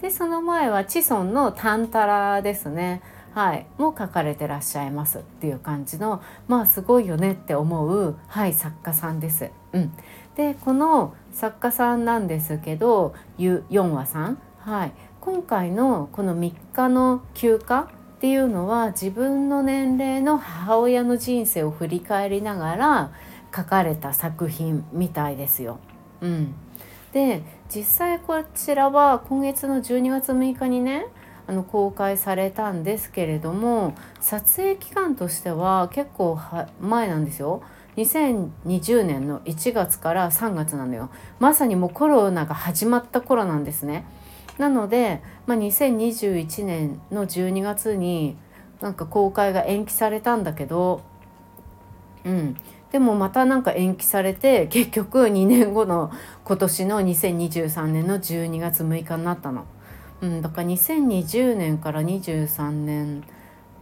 [0.00, 3.02] でその前はチソンのタンタラですね。
[3.34, 9.50] はい、も書かれてらっしゃいますっていう感じのまあすごいよねって思う、はい、作家さんです。
[9.72, 9.92] うん、
[10.36, 23.12] でこの作家さんなんですけどユ・ヨンワさん、はい、今回のこの3日の休暇っていうのは自分の年齢の母親の人生を振り返りながら
[23.54, 25.78] 書かれた作品みたいですよ。
[26.20, 26.54] うん、
[27.12, 31.06] で実際こちらは今月の12月6日にね
[31.48, 36.38] あの公開されたんですけれども撮影期間としては結構
[36.78, 37.62] 前なんですよ。
[37.96, 44.04] 2020年の1月から3月なのよまさにもうコロナが始まった頃なんですね
[44.56, 48.36] なので、まあ、2021年の12月に
[48.80, 51.02] なんか公開が延期されたんだけど
[52.24, 52.56] うん
[52.92, 56.12] でもまたなんか延期されて結局2年後の
[56.44, 59.66] 今年の2023年の12月6日になったの。
[60.20, 63.24] うん、だから2020年から23年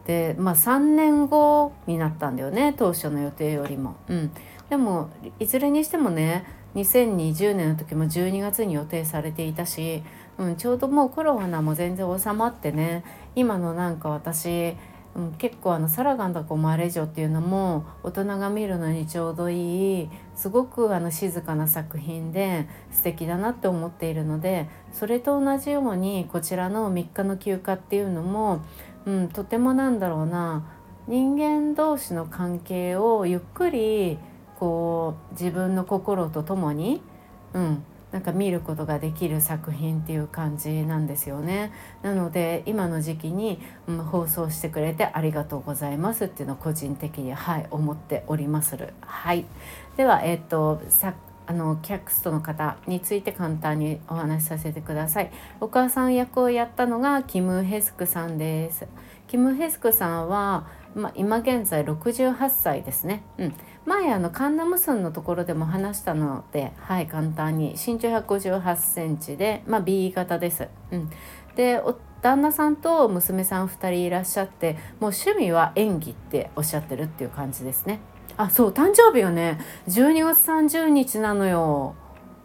[0.06, 3.96] でまあ3年後になったんだよね当初の予定よりも。
[4.08, 4.30] うん、
[4.68, 6.44] でもいずれにしてもね
[6.74, 10.02] 2020年の時も12月に予定されていたし、
[10.38, 13.02] うん、ちょうどもうコロナも全然収まってね
[13.34, 14.76] 今のなんか私
[15.16, 28.62] うん、結構あのサラガンダコマレジョっていうのも大人が見るのにちょうどいいすごくあの静かな作品で素敵だなって思っているのでそれと同じようにこちらの3日の休暇っていうのも、
[29.06, 30.70] うん、とてもなんだろうな
[31.06, 34.18] 人間同士の関係をゆっくり
[34.58, 37.00] こう自分の心とともに、
[37.54, 37.84] うん、
[38.16, 41.70] なんか見ることができる作品っていう感じなんですよね。
[42.00, 48.94] なので今の時期に、うん、放送してくれてありがとうございますっていうのを個人的にはい思っておりまする。
[49.02, 49.44] はい。
[49.98, 51.12] ではえっ、とさ
[51.46, 55.30] あのキャクストの方について簡単にお話しさせてください。
[55.60, 58.86] お母さん役をやったのがキム・ヘスクさんです。
[59.28, 63.24] キム・ヘスクさんは、ま、今現在68歳ですね。
[63.36, 63.54] うん、
[63.86, 70.68] 前あのカンナムスンのところでも話したので、はい、簡単に身長158センチで、まあ、B 型です。
[70.90, 71.10] うん、
[71.54, 71.80] で
[72.20, 78.00] 旦那さんと娘さん2人いらっしゃってもう趣味は演技っておっしゃってるっていう感じですね。
[78.36, 79.58] あそう誕生日はね
[79.88, 81.94] 12月30日なのよ。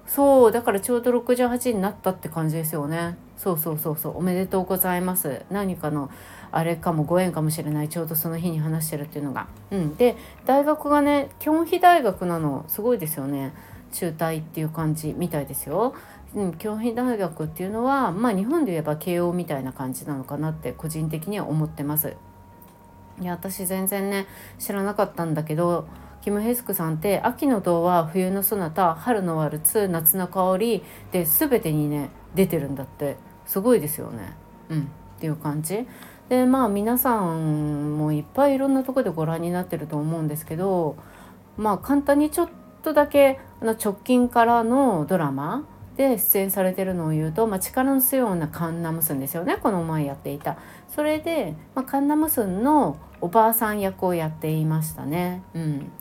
[0.05, 3.17] そうだからちょうど68になったって感じですよね。
[3.41, 5.41] そうそうそうそうおめでとうございます。
[5.49, 6.11] 何かの
[6.51, 9.47] あれかもご縁かもしれないちょうどその日に話してるっていうのが。
[9.71, 10.15] うん、で
[10.45, 13.51] 大学がねキョンヒ大学なのすごいですよね
[13.93, 15.95] 中退っていう感じみたいですよ。
[16.35, 22.15] うん、キョンヒ大学っていうのはまあ日本で言えば慶応みたいな感じなのかなって個人的には思ってます。
[23.19, 24.27] いや私全然ね
[24.59, 25.87] 知らなかったんだけど
[26.21, 33.17] キム・ヘスクさんって秋の童話冬のそなた春のワルツ夏の香りで全てにね出てるんだって
[33.51, 34.33] すごいですよね。
[34.69, 34.83] うん、っ
[35.19, 35.85] ていう感じ。
[36.29, 40.95] でまあ皆さんもいっぱいいろんなとこでご覧になってると思うんですけど
[41.57, 42.49] まあ簡単にちょっ
[42.81, 45.65] とだけあの直近からのドラマ
[45.97, 49.57] で出演されてるのを言うと、まあ、力の強いなカンナムスンですよね。
[49.57, 50.55] この前やっていた。
[50.87, 55.43] それで、まあ、カンナムスンのおばあさん役をやっていましたね。
[55.53, 55.91] うん、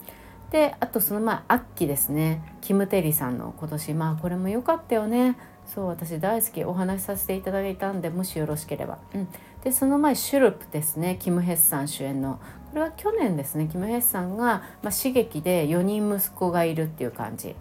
[0.51, 2.55] であとその前アッキですね。
[2.61, 5.35] キム・テリさんの今年まあこれも良かったよね。
[5.73, 6.65] そう私大好き。
[6.65, 8.97] お話しさせていただいたんでもしよろしければ。
[9.15, 9.27] うん、
[9.63, 11.17] でその前シュルプですね。
[11.17, 12.39] キム・ヘッサン主演の。
[12.71, 13.69] これは去年ですね。
[13.71, 17.55] キム・ヘッサンが、まあ、刺激で4人息子がいるっていう感じ。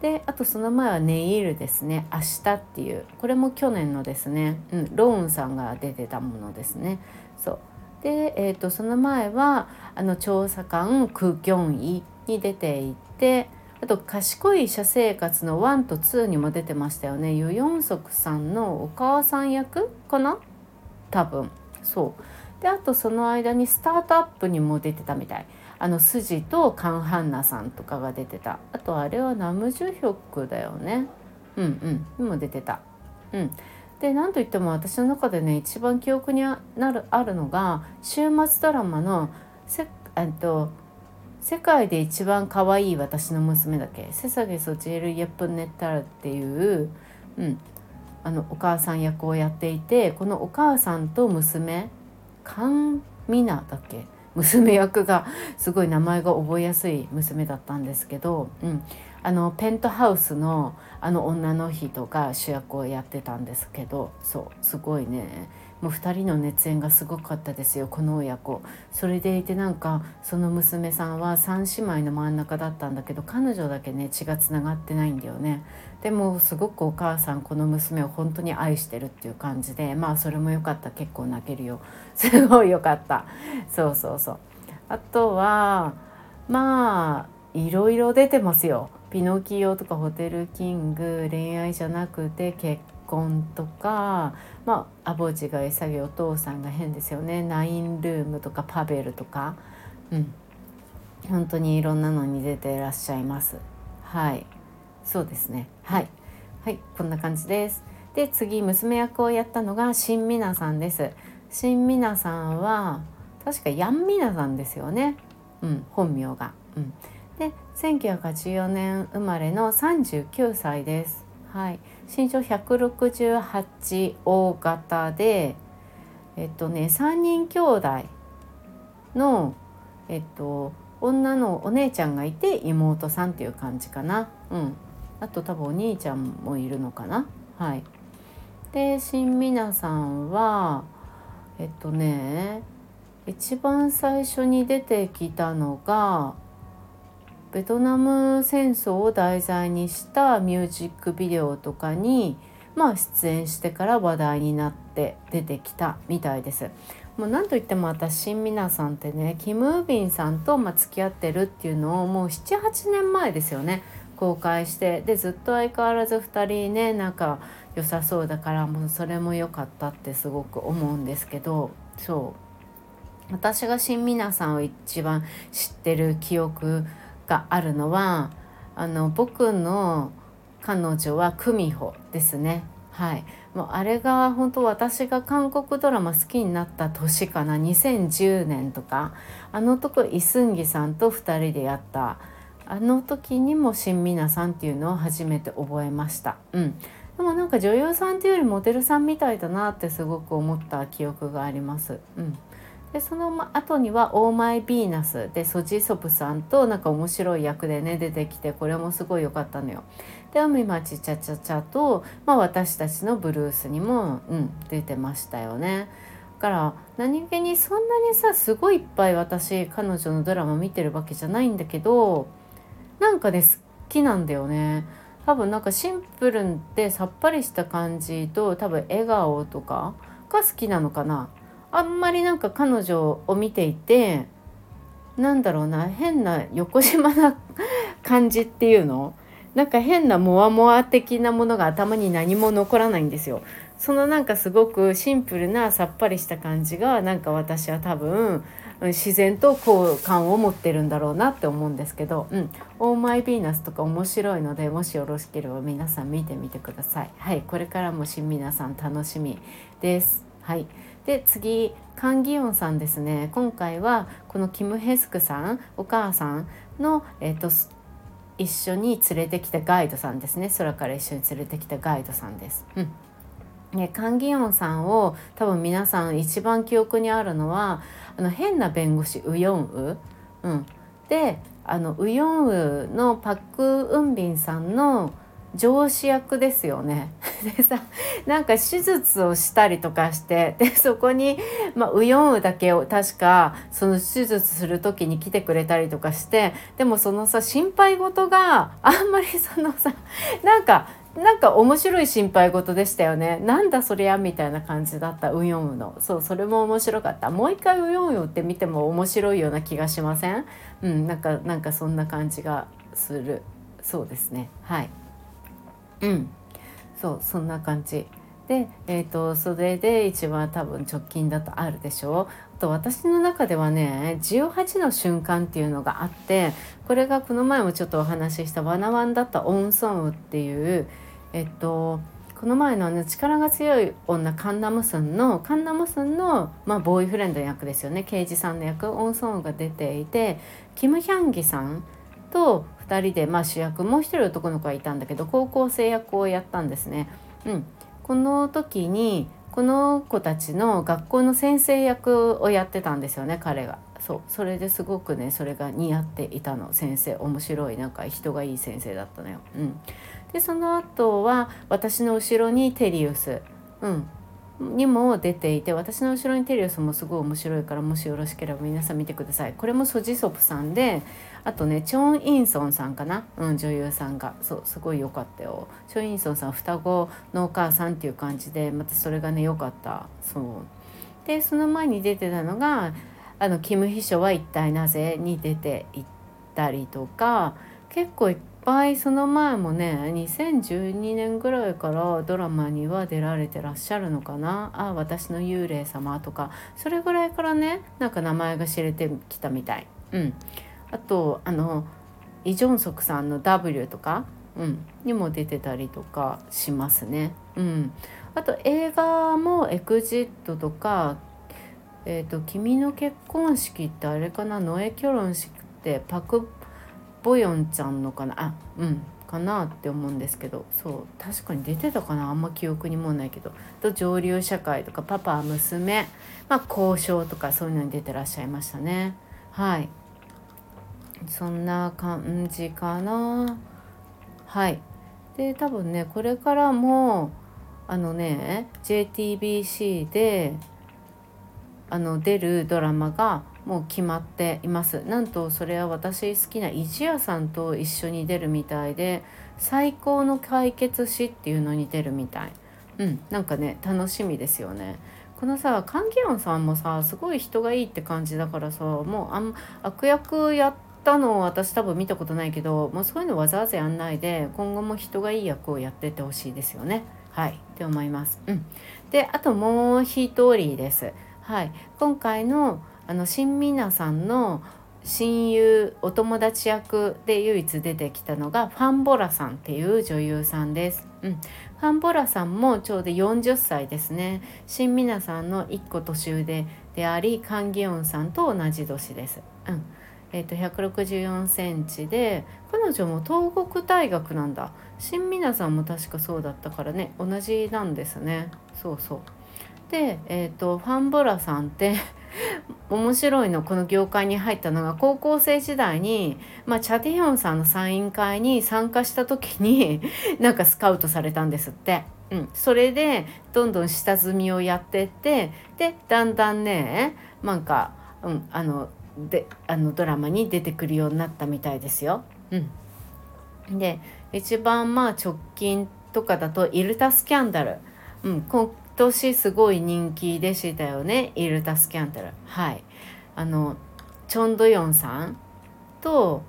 [0.00, 3.04] であとその前はネイルですね「明日」っていう。
[3.18, 7.00] これも去年のですね、うん、ローンさんが出てたものですね。
[7.36, 7.58] そう。
[8.02, 13.48] で、えーと、その前はあの調査官ク・ギョンイに出ていて
[13.82, 17.34] あと「賢い医者生活」の1と2にも出てましたよね。
[17.34, 20.38] ユ・ヨンソクさんのお母さん役かな？
[21.10, 21.50] 多分。
[21.82, 22.62] そう。
[22.62, 25.46] であとその間にスタートアップにも出てたみたい。
[25.78, 28.58] あの筋とカン・ハンナさんとかが出てた。
[28.72, 31.06] あとあれはナムジュヒョクだよね。
[31.56, 32.06] うんうん。
[32.18, 32.80] にも出てた。
[33.32, 33.50] うん。
[34.00, 36.58] で何といっても私の中でね一番記憶にな
[36.92, 39.30] るあるのが週末ドラマの
[39.66, 40.70] せえっと
[41.48, 44.08] 世界で一番可愛い私の娘だけ。
[44.10, 46.90] セサゲソジェル・イェプンネッタルっていう、
[47.38, 47.60] うん、
[48.24, 51.88] あのお母さん役をやっていてこのお母さんと娘
[52.42, 54.06] カン・ミナだっけ？
[54.34, 55.24] 娘役が
[55.56, 58.82] すごい名前が覚えやすい娘だったんですけど、うん、
[59.22, 65.48] あのペントハウスのあの女の人が主役をやってたんですけどそうすごいね。
[65.86, 68.60] もう2人の熱演がすごかったですよこの親子。
[68.90, 75.62] それでいてなんかその娘さんは3姉妹の真ん中だったんだけど彼女だけね血がつながってないんだよね。
[76.02, 80.90] でもすごくお母さんこの娘を本当に愛してるっていう感じでまあそれも良かった。
[80.90, 81.78] 結構泣けるよ。
[82.16, 83.24] すごい良かった。
[83.70, 84.38] そうそうそう。
[84.88, 85.94] あとは
[86.48, 88.90] まあいろいろ出てますよ。
[89.10, 94.34] ピノキオとかホテルキング恋愛じゃなくて結婚とか
[94.66, 97.42] まあアボジが餌げお父さんが変ですよね。
[97.42, 99.54] ナインルームとかパベルとか。
[100.10, 100.32] うん。
[101.28, 103.56] 本当にいろんなのに出ていらっしゃいます。
[104.02, 104.44] はい。
[105.04, 105.68] そうですね。
[105.84, 106.08] はい。
[106.64, 106.78] はい。
[106.98, 107.84] こんな感じです。
[108.14, 111.10] で次娘役をやったのが新ミナさんです。
[111.50, 113.02] 新ミナさんは
[113.44, 115.16] 確かヤンミナさんですよね。
[115.62, 115.86] うん。
[115.90, 116.52] 本名が。
[116.76, 116.92] うん。
[117.38, 121.25] で1984年生まれの39歳です。
[121.56, 121.78] はい。
[122.14, 125.56] 身長168大型で
[126.36, 128.04] えっとね3人兄弟
[129.14, 129.54] の
[130.06, 134.28] えっと女のお姉ちゃんがいて妹さんっていう感じかな。
[134.50, 134.76] うん。
[135.18, 137.26] あと多分お兄ちゃんもいるのかな。
[137.56, 137.82] はい。
[138.72, 140.84] で新皆さんは
[141.58, 142.60] えっとね
[143.26, 146.34] 一番最初に出てきたのが
[147.56, 152.36] ベトナム戦争を題材にしたミュージックビデオとかに、
[152.74, 156.68] まあ、出演してから話題になって出てきたみたいです。
[157.16, 163.82] もう何といっても私新皆さんってねキム・ウビンさんとま付き合ってるっていうのをもう78年前ですよね
[164.16, 167.38] 公開してでずっと相変わらず2人ねなんか
[167.74, 172.34] 良さそうだからもうそれも良かったってすごく思うんですけどそ
[173.30, 176.84] う私が新皆さんを一番知ってる記憶
[177.26, 178.30] があるのは
[178.74, 180.12] あの僕の
[180.62, 182.64] 彼女は久美穂ですね。
[182.90, 183.24] はい。
[183.54, 187.56] もうあれが本当私が韓国ドラマ好きになった年かな。
[187.56, 189.14] 2010年とか。
[189.52, 192.18] あのとこイ・スンギさんと2人でやった。
[192.66, 196.36] あの時にも新ミナさんっていうのを初めて覚えました。
[196.52, 196.74] うん、
[197.16, 202.00] でもなんか女優さんっていうよりモデルさんみたいだなってすごく思った記憶があります。
[202.16, 202.36] うん。
[202.92, 209.82] でその後には「オーマイ・ビーナス」でソジソプさんとなんか面白い役でね出てきてこれもすごい良かったのよ。
[210.32, 215.88] で「海町チャチャチャと」まあ、私たちのブルースにも、うん、出てましたよね。
[216.38, 222.26] だから何気にそんなにさすごいいっぱい私彼女のドラマ見てるわけじゃないんだけど
[223.00, 223.48] なんかね好
[223.88, 224.84] きなんだよね。
[225.26, 229.94] 多分なんかシンプルでさっぱりした感じと多分笑顔とか
[230.30, 231.28] が好きなのかな。
[231.72, 234.26] あんまりなんか彼女を見ていて
[235.16, 237.36] なんだろうな変な横島な
[238.02, 239.14] 感じっていうの？
[239.54, 243.40] なんか変なモワモワ的なものが頭に何も残らないんですよ。
[243.78, 248.44] そのなんかすごくシンプルなさっぱりした感じがなんか私は多分
[248.80, 257.10] 自然と好感を持ってるんだろうなって思うんですけど「うん、オーマイ・ビーナス」とか面白いのでもしよろしければ皆さん見てみてください。
[257.18, 259.38] はいこれからも新皆さん楽しみ
[259.80, 260.24] です。
[260.42, 260.66] はい
[261.06, 263.30] で次カン・ギヨンさんですね。
[263.32, 266.48] 今回はこのキム・ヘスクさんお母さん
[266.78, 267.48] の、えーと、
[268.38, 270.50] 一緒に連れてきたガイドさんですね。
[270.58, 272.66] 空から一緒に連れてきたガイドさんです。
[272.74, 272.90] うん。
[273.72, 277.82] ね、カン・ギヨンさんを多分皆さん一番記憶にあるのは
[278.16, 279.98] あの変な弁護士ウヨンウ、
[280.42, 280.66] うん、
[281.08, 285.12] であのウヨンウのパック・ウンビンさんの
[285.56, 287.12] 上司役ですよね。
[287.56, 287.80] でさ
[288.26, 291.38] なんか手術をしたりとかしてでそこに、
[291.74, 299.92] まあ、ウヨンウだけを確かその手術する時に来てくれたりとかしてでもそのさ心配事があんまりそのさ
[300.42, 303.38] なんかなんか面白い心配事でしたよね。
[303.38, 305.94] なんだそりゃみたいな感じだったウヨンウの。
[305.98, 307.30] そうそれも面白かった。
[307.30, 310.44] もう一回ウヨンウって見ても面白いような気がしません？
[310.82, 313.40] うんなんかなんかそんな感じがする。
[313.80, 314.50] そうですね。
[314.62, 314.90] はい。
[316.00, 316.28] うん。
[317.00, 318.06] そうそんな感じ。
[318.48, 322.28] で、えーと、それで一番多分直近だとあるでしょ？
[322.56, 326.52] あと私の中ではね18の瞬間っていうのがあって
[326.86, 330.86] これがこの前もちょっとお話しした「ワナワンだったオンソンウ」っていう
[331.34, 332.00] えっと
[332.40, 338.04] この前の、ね、力が強い女カンナムスンのカンナムスンの、まあ、ボーイフレンド役ですよね。
[338.04, 340.38] 刑事さんの役オンソンウが出ていて
[340.74, 341.82] キム・ヒャンギさん
[342.30, 347.08] と2人で、まあ、主役もう一人男の子がいたんだけど高校生役をやったんですね。
[347.44, 347.66] うん、
[348.02, 353.78] この時にこの子たちの学校の先生役をやってたんですよね彼が。
[354.00, 354.20] そう。
[354.28, 356.72] それですごくねそれが似合っていたの。
[356.72, 357.76] 先生面白い。
[357.76, 359.38] なんか人がいい先生だったのよ。
[359.56, 359.80] うん、
[360.32, 363.40] でその後は私の後ろにテリウス、
[363.80, 369.54] うん、にも出ていて私の後ろにテリウスもすごい面白いからもしよろしければ皆さん見てください。
[369.56, 371.02] これもソジソプさんで
[371.46, 374.34] あとねチョン・インソンさんかな、うん、女優さんが。
[374.42, 375.68] そうすごい良かったよ。
[375.86, 380.08] チョン・インソンさん双子のお母さんっていう感じでまたそれがね良かった。
[380.22, 380.44] そう。
[381.24, 382.92] でその前に出てたのが
[383.38, 386.04] あのキム秘書は一体なぜに出ていっ
[386.56, 387.54] たりとか
[387.90, 396.50] 結構いっぱいその前もね2012年ぐらいからドラマには出られてらっしゃるのかな「あ私の幽霊様」とか。
[396.74, 399.86] それぐらいからねなんか名前が知れてきたみたい。
[400.12, 400.34] うん、
[400.96, 401.84] あとあの
[402.46, 404.24] イ・ジョンソクさんの「W」とか、
[404.56, 407.32] うん、にも出てたりとかしますね。
[407.54, 407.92] うん、
[408.34, 411.18] あと映画も「エクジット」とか
[412.06, 416.48] 「えーと、君の結婚式」ってあれかなノエ・キョロン式ってパク・
[417.22, 423.52] ボヨンちゃんのかなあうんかなって思うんですけどそう確かに出てたかなあんま記憶にもないけど。
[423.82, 426.06] と上流社会とかパパ娘
[426.48, 429.14] まあ交渉とかそういうのに出てらっしゃいましたね。
[429.50, 429.88] はい。
[431.26, 433.58] そんな感じかな。
[434.46, 434.80] はい。
[435.36, 437.30] で多分ねこれからも
[437.88, 440.54] あのね JTBC で
[441.90, 445.02] あの出るドラマがもう決まっています。
[445.04, 449.22] なんとそれは私好きなイジアさんと一緒に出るみたいで
[449.58, 452.52] 最高の解決詩っていうのに出るみたい。
[452.98, 454.98] うんなんかね楽しみですよね。
[455.38, 460.74] このさカンギヨンさんもさすごい人がいいって感じだからさもうあん悪役やっ
[461.06, 467.04] たのを私多分見たことないけどもうそういうのわざわざやんないで今後も人がいい役をやってってほしいですよね。
[467.30, 467.50] はい。
[467.52, 468.40] って思います。
[468.48, 468.66] うん。
[469.12, 471.12] であともう一人です。
[471.42, 471.72] はい。
[472.00, 474.64] 今回のあの新皆さんの
[475.04, 481.06] 親友お友達役で唯一出てきたのがファン・ボラさんっていう女優さんです。
[481.22, 484.42] うん、ファン・ボラさんもちょうど40歳ですね。
[484.66, 489.40] 新皆さんの1個年上でありカン・ギヨンさんと同じ年です。
[489.68, 489.84] うん。
[490.32, 494.72] えーと、164センチで彼女も東国大学なんだ。
[494.98, 497.12] 新皆さんも確かそうだったからね。
[497.18, 498.50] 同じなんですね。
[498.74, 499.20] そうそう。
[499.90, 501.94] で、えーと、ファンボラさんって
[502.90, 510.00] 面白いのこの業界に入ったのが高校生時代に、まあ、チャティヒョンさんのサイン会に参加した時に
[510.40, 512.04] なんかスカウトされたんですって。
[512.28, 517.14] うん、それでどんどん下積みをやってってでだんだんね
[517.44, 522.24] なんか、うん、あのであのドラマに出てくるようになったみたいですよ。
[522.50, 523.98] うん、で
[524.32, 527.78] 一番まあ直近とかだと「イルタスキャンダル」
[528.22, 532.28] うん、今年すごい人気でしたよね「イルタスキャンダル」。
[532.46, 532.84] はい。
[533.34, 533.76] あの
[534.28, 535.36] チョン・ドヨンさん
[536.00, 536.42] と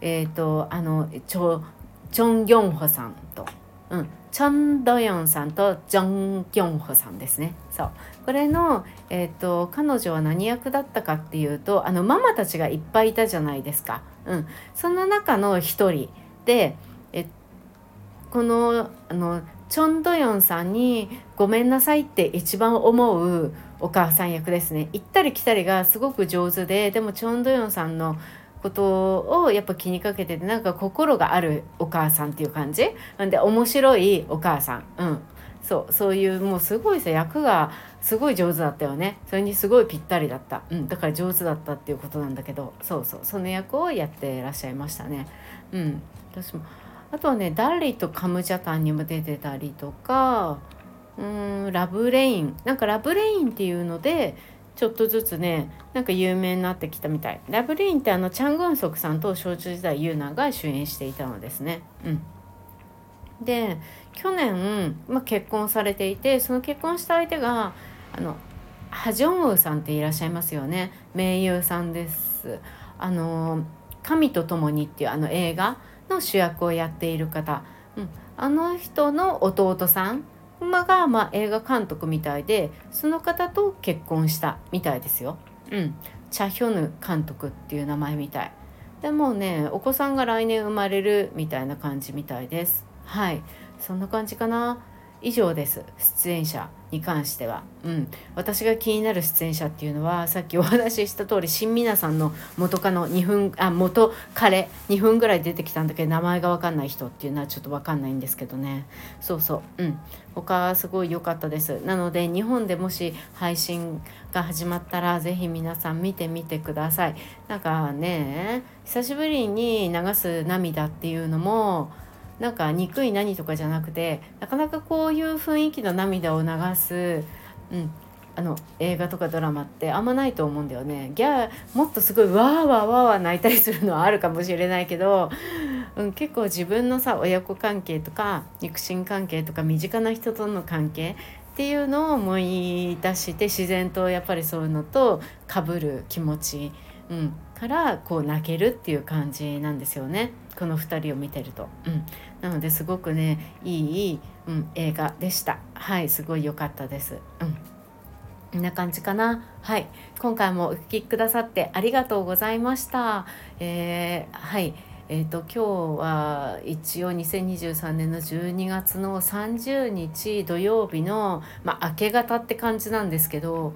[0.00, 1.62] えっ、ー、とあのチョ
[2.10, 3.46] チョン・ギョンホさんと、
[3.90, 7.54] うん、チョン・ドヨンさんとジョン・ギョンホさんですね。
[7.70, 7.90] そう
[8.24, 14.02] これの、えーと、彼女は何役だったかっていうとあのママたちがいっぱいいたじゃないですか。
[14.24, 16.08] うん、その中の一人
[16.46, 16.76] で
[17.12, 17.26] え
[18.30, 24.88] このあのチョン・ドヨンさんに「ごめんなさい」って一番思うお母さん役ですね。
[24.94, 28.16] 行ったり来たりがすごく上手ででもチョン・ドヨンさんの
[28.62, 32.90] ことをやっぱ気にかけててなんか心があるお母さんっていう感じ？
[33.18, 34.84] なんで面白いお母さん。
[34.98, 35.18] うん。
[35.62, 39.18] そうそういうもうすごいさ役がすごい上手だったよね。
[39.28, 42.72] それにすごいぴったりだった、うん、だから上手だったっていうことなんだけど。
[42.82, 45.28] そうそうその役をやってらっしゃいましたね。
[45.72, 46.02] うん。
[46.32, 46.62] 私も
[47.12, 50.58] あとはねダーリーとカムジャタンにも出てたりとか
[51.16, 52.56] うんラブレイン。
[52.64, 54.36] なんかラブレインっていうので
[54.74, 57.40] ちょっとずつねなんか有名になってきたみたい。
[57.48, 61.82] ラブリーンってあのチャン・グンソクさんと少女時代ユーナが主演していたのですね。
[62.04, 62.22] うん、
[63.44, 63.78] で
[64.12, 67.72] 去年、まあ、結婚されていてその結婚した相手が
[68.16, 68.36] あの
[68.90, 70.92] ハジョンウさんっていらっしゃいますよね。
[71.14, 72.58] 名優さんです。
[72.98, 73.64] あの
[74.02, 77.62] 神と共にっていうあの映画の主役をやっている方、
[77.96, 80.24] うん、あの人の弟さん
[80.62, 85.38] 馬が、まあ、映画監督みたいでその方と結婚したみたいですよ。
[85.70, 85.94] うん、
[86.30, 88.52] チャヒョヌ監督っていう名前みたい。
[89.00, 92.86] でもねお子さんが来年生まれるみたいな感じみたいです。
[93.04, 93.42] はい
[93.78, 94.78] そんな感じかな。
[95.20, 108.86] 以上です出演者に関しては、うん、私が気になる出演者っていうのはさっきお話しした通り新皆さんの元カノ2分あ元彼2分ぐらい出てきたんだけど名前が分かんない人っていうのはちょっと分かんないんですけどね。
[109.20, 109.82] そうそう。
[109.82, 109.98] うん。
[110.34, 111.80] 他すごい良かったです。
[111.80, 117.16] なので日本でもし配信が始まったら是非皆さん見てみてください。
[117.48, 121.90] なんかね久しぶりに流す涙っていうのも
[122.42, 127.22] なんか憎い何とかじゃなくてなかなかこういう雰囲気の涙を流す、
[127.70, 127.88] うん、
[128.34, 131.12] あの映画とかドラマってあんまないと思うんだよね。
[131.14, 135.30] ギャーもっとすごいわーわーわーわー泣いたりするのはあるかもしれないけど、
[135.94, 141.12] うん、結構自分のさ親子関係とか肉親関係とか身近な人との関係
[141.52, 146.72] っていうのを思い出して自然とやっぱりそういうのとかぶる気持ち、
[147.08, 151.68] うん、からこう泣けるっていう感じなんですよねこの2人を見てると。
[151.86, 152.04] うん、
[152.40, 155.60] なのですごくねいい、うん、映画でした。
[155.74, 157.18] はいすごい良かったです。
[157.40, 157.56] うん
[158.52, 159.44] こんな感じかな。
[159.62, 159.86] はい。
[160.18, 163.26] 今回もお聴きくださってありがとうございました。
[163.60, 164.74] えー、はい。
[165.08, 173.74] えーと、今日は一応2023年の12月の30日土曜日の、まあ、明け方って感じなんですけど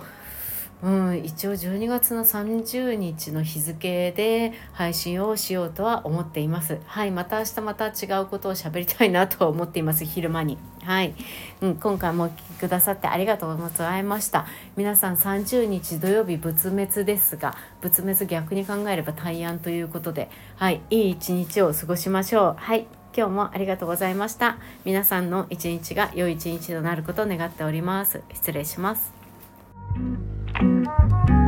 [0.87, 6.78] うん、一応12月の30日の日付で配信をしようとは思っています。
[6.87, 10.59] はい、また明日また違うことを喋りたいなと思っています、 昼間に。
[10.84, 11.12] はい、
[11.61, 14.47] うん、今回もお聴きくださってありがとうございました。
[14.76, 22.55] 皆さん30日土曜日仏滅ですが、仏滅逆に考えれば大安ということで、はい、いい一日を過ごしましょう。
[22.59, 22.87] はい。
[23.16, 24.59] 今日もありがとうございました。
[24.84, 28.22] 皆さんの一日が良い一日となることを願っております。
[28.32, 30.36] 失礼します。
[30.55, 30.90] Thank
[31.30, 31.45] you.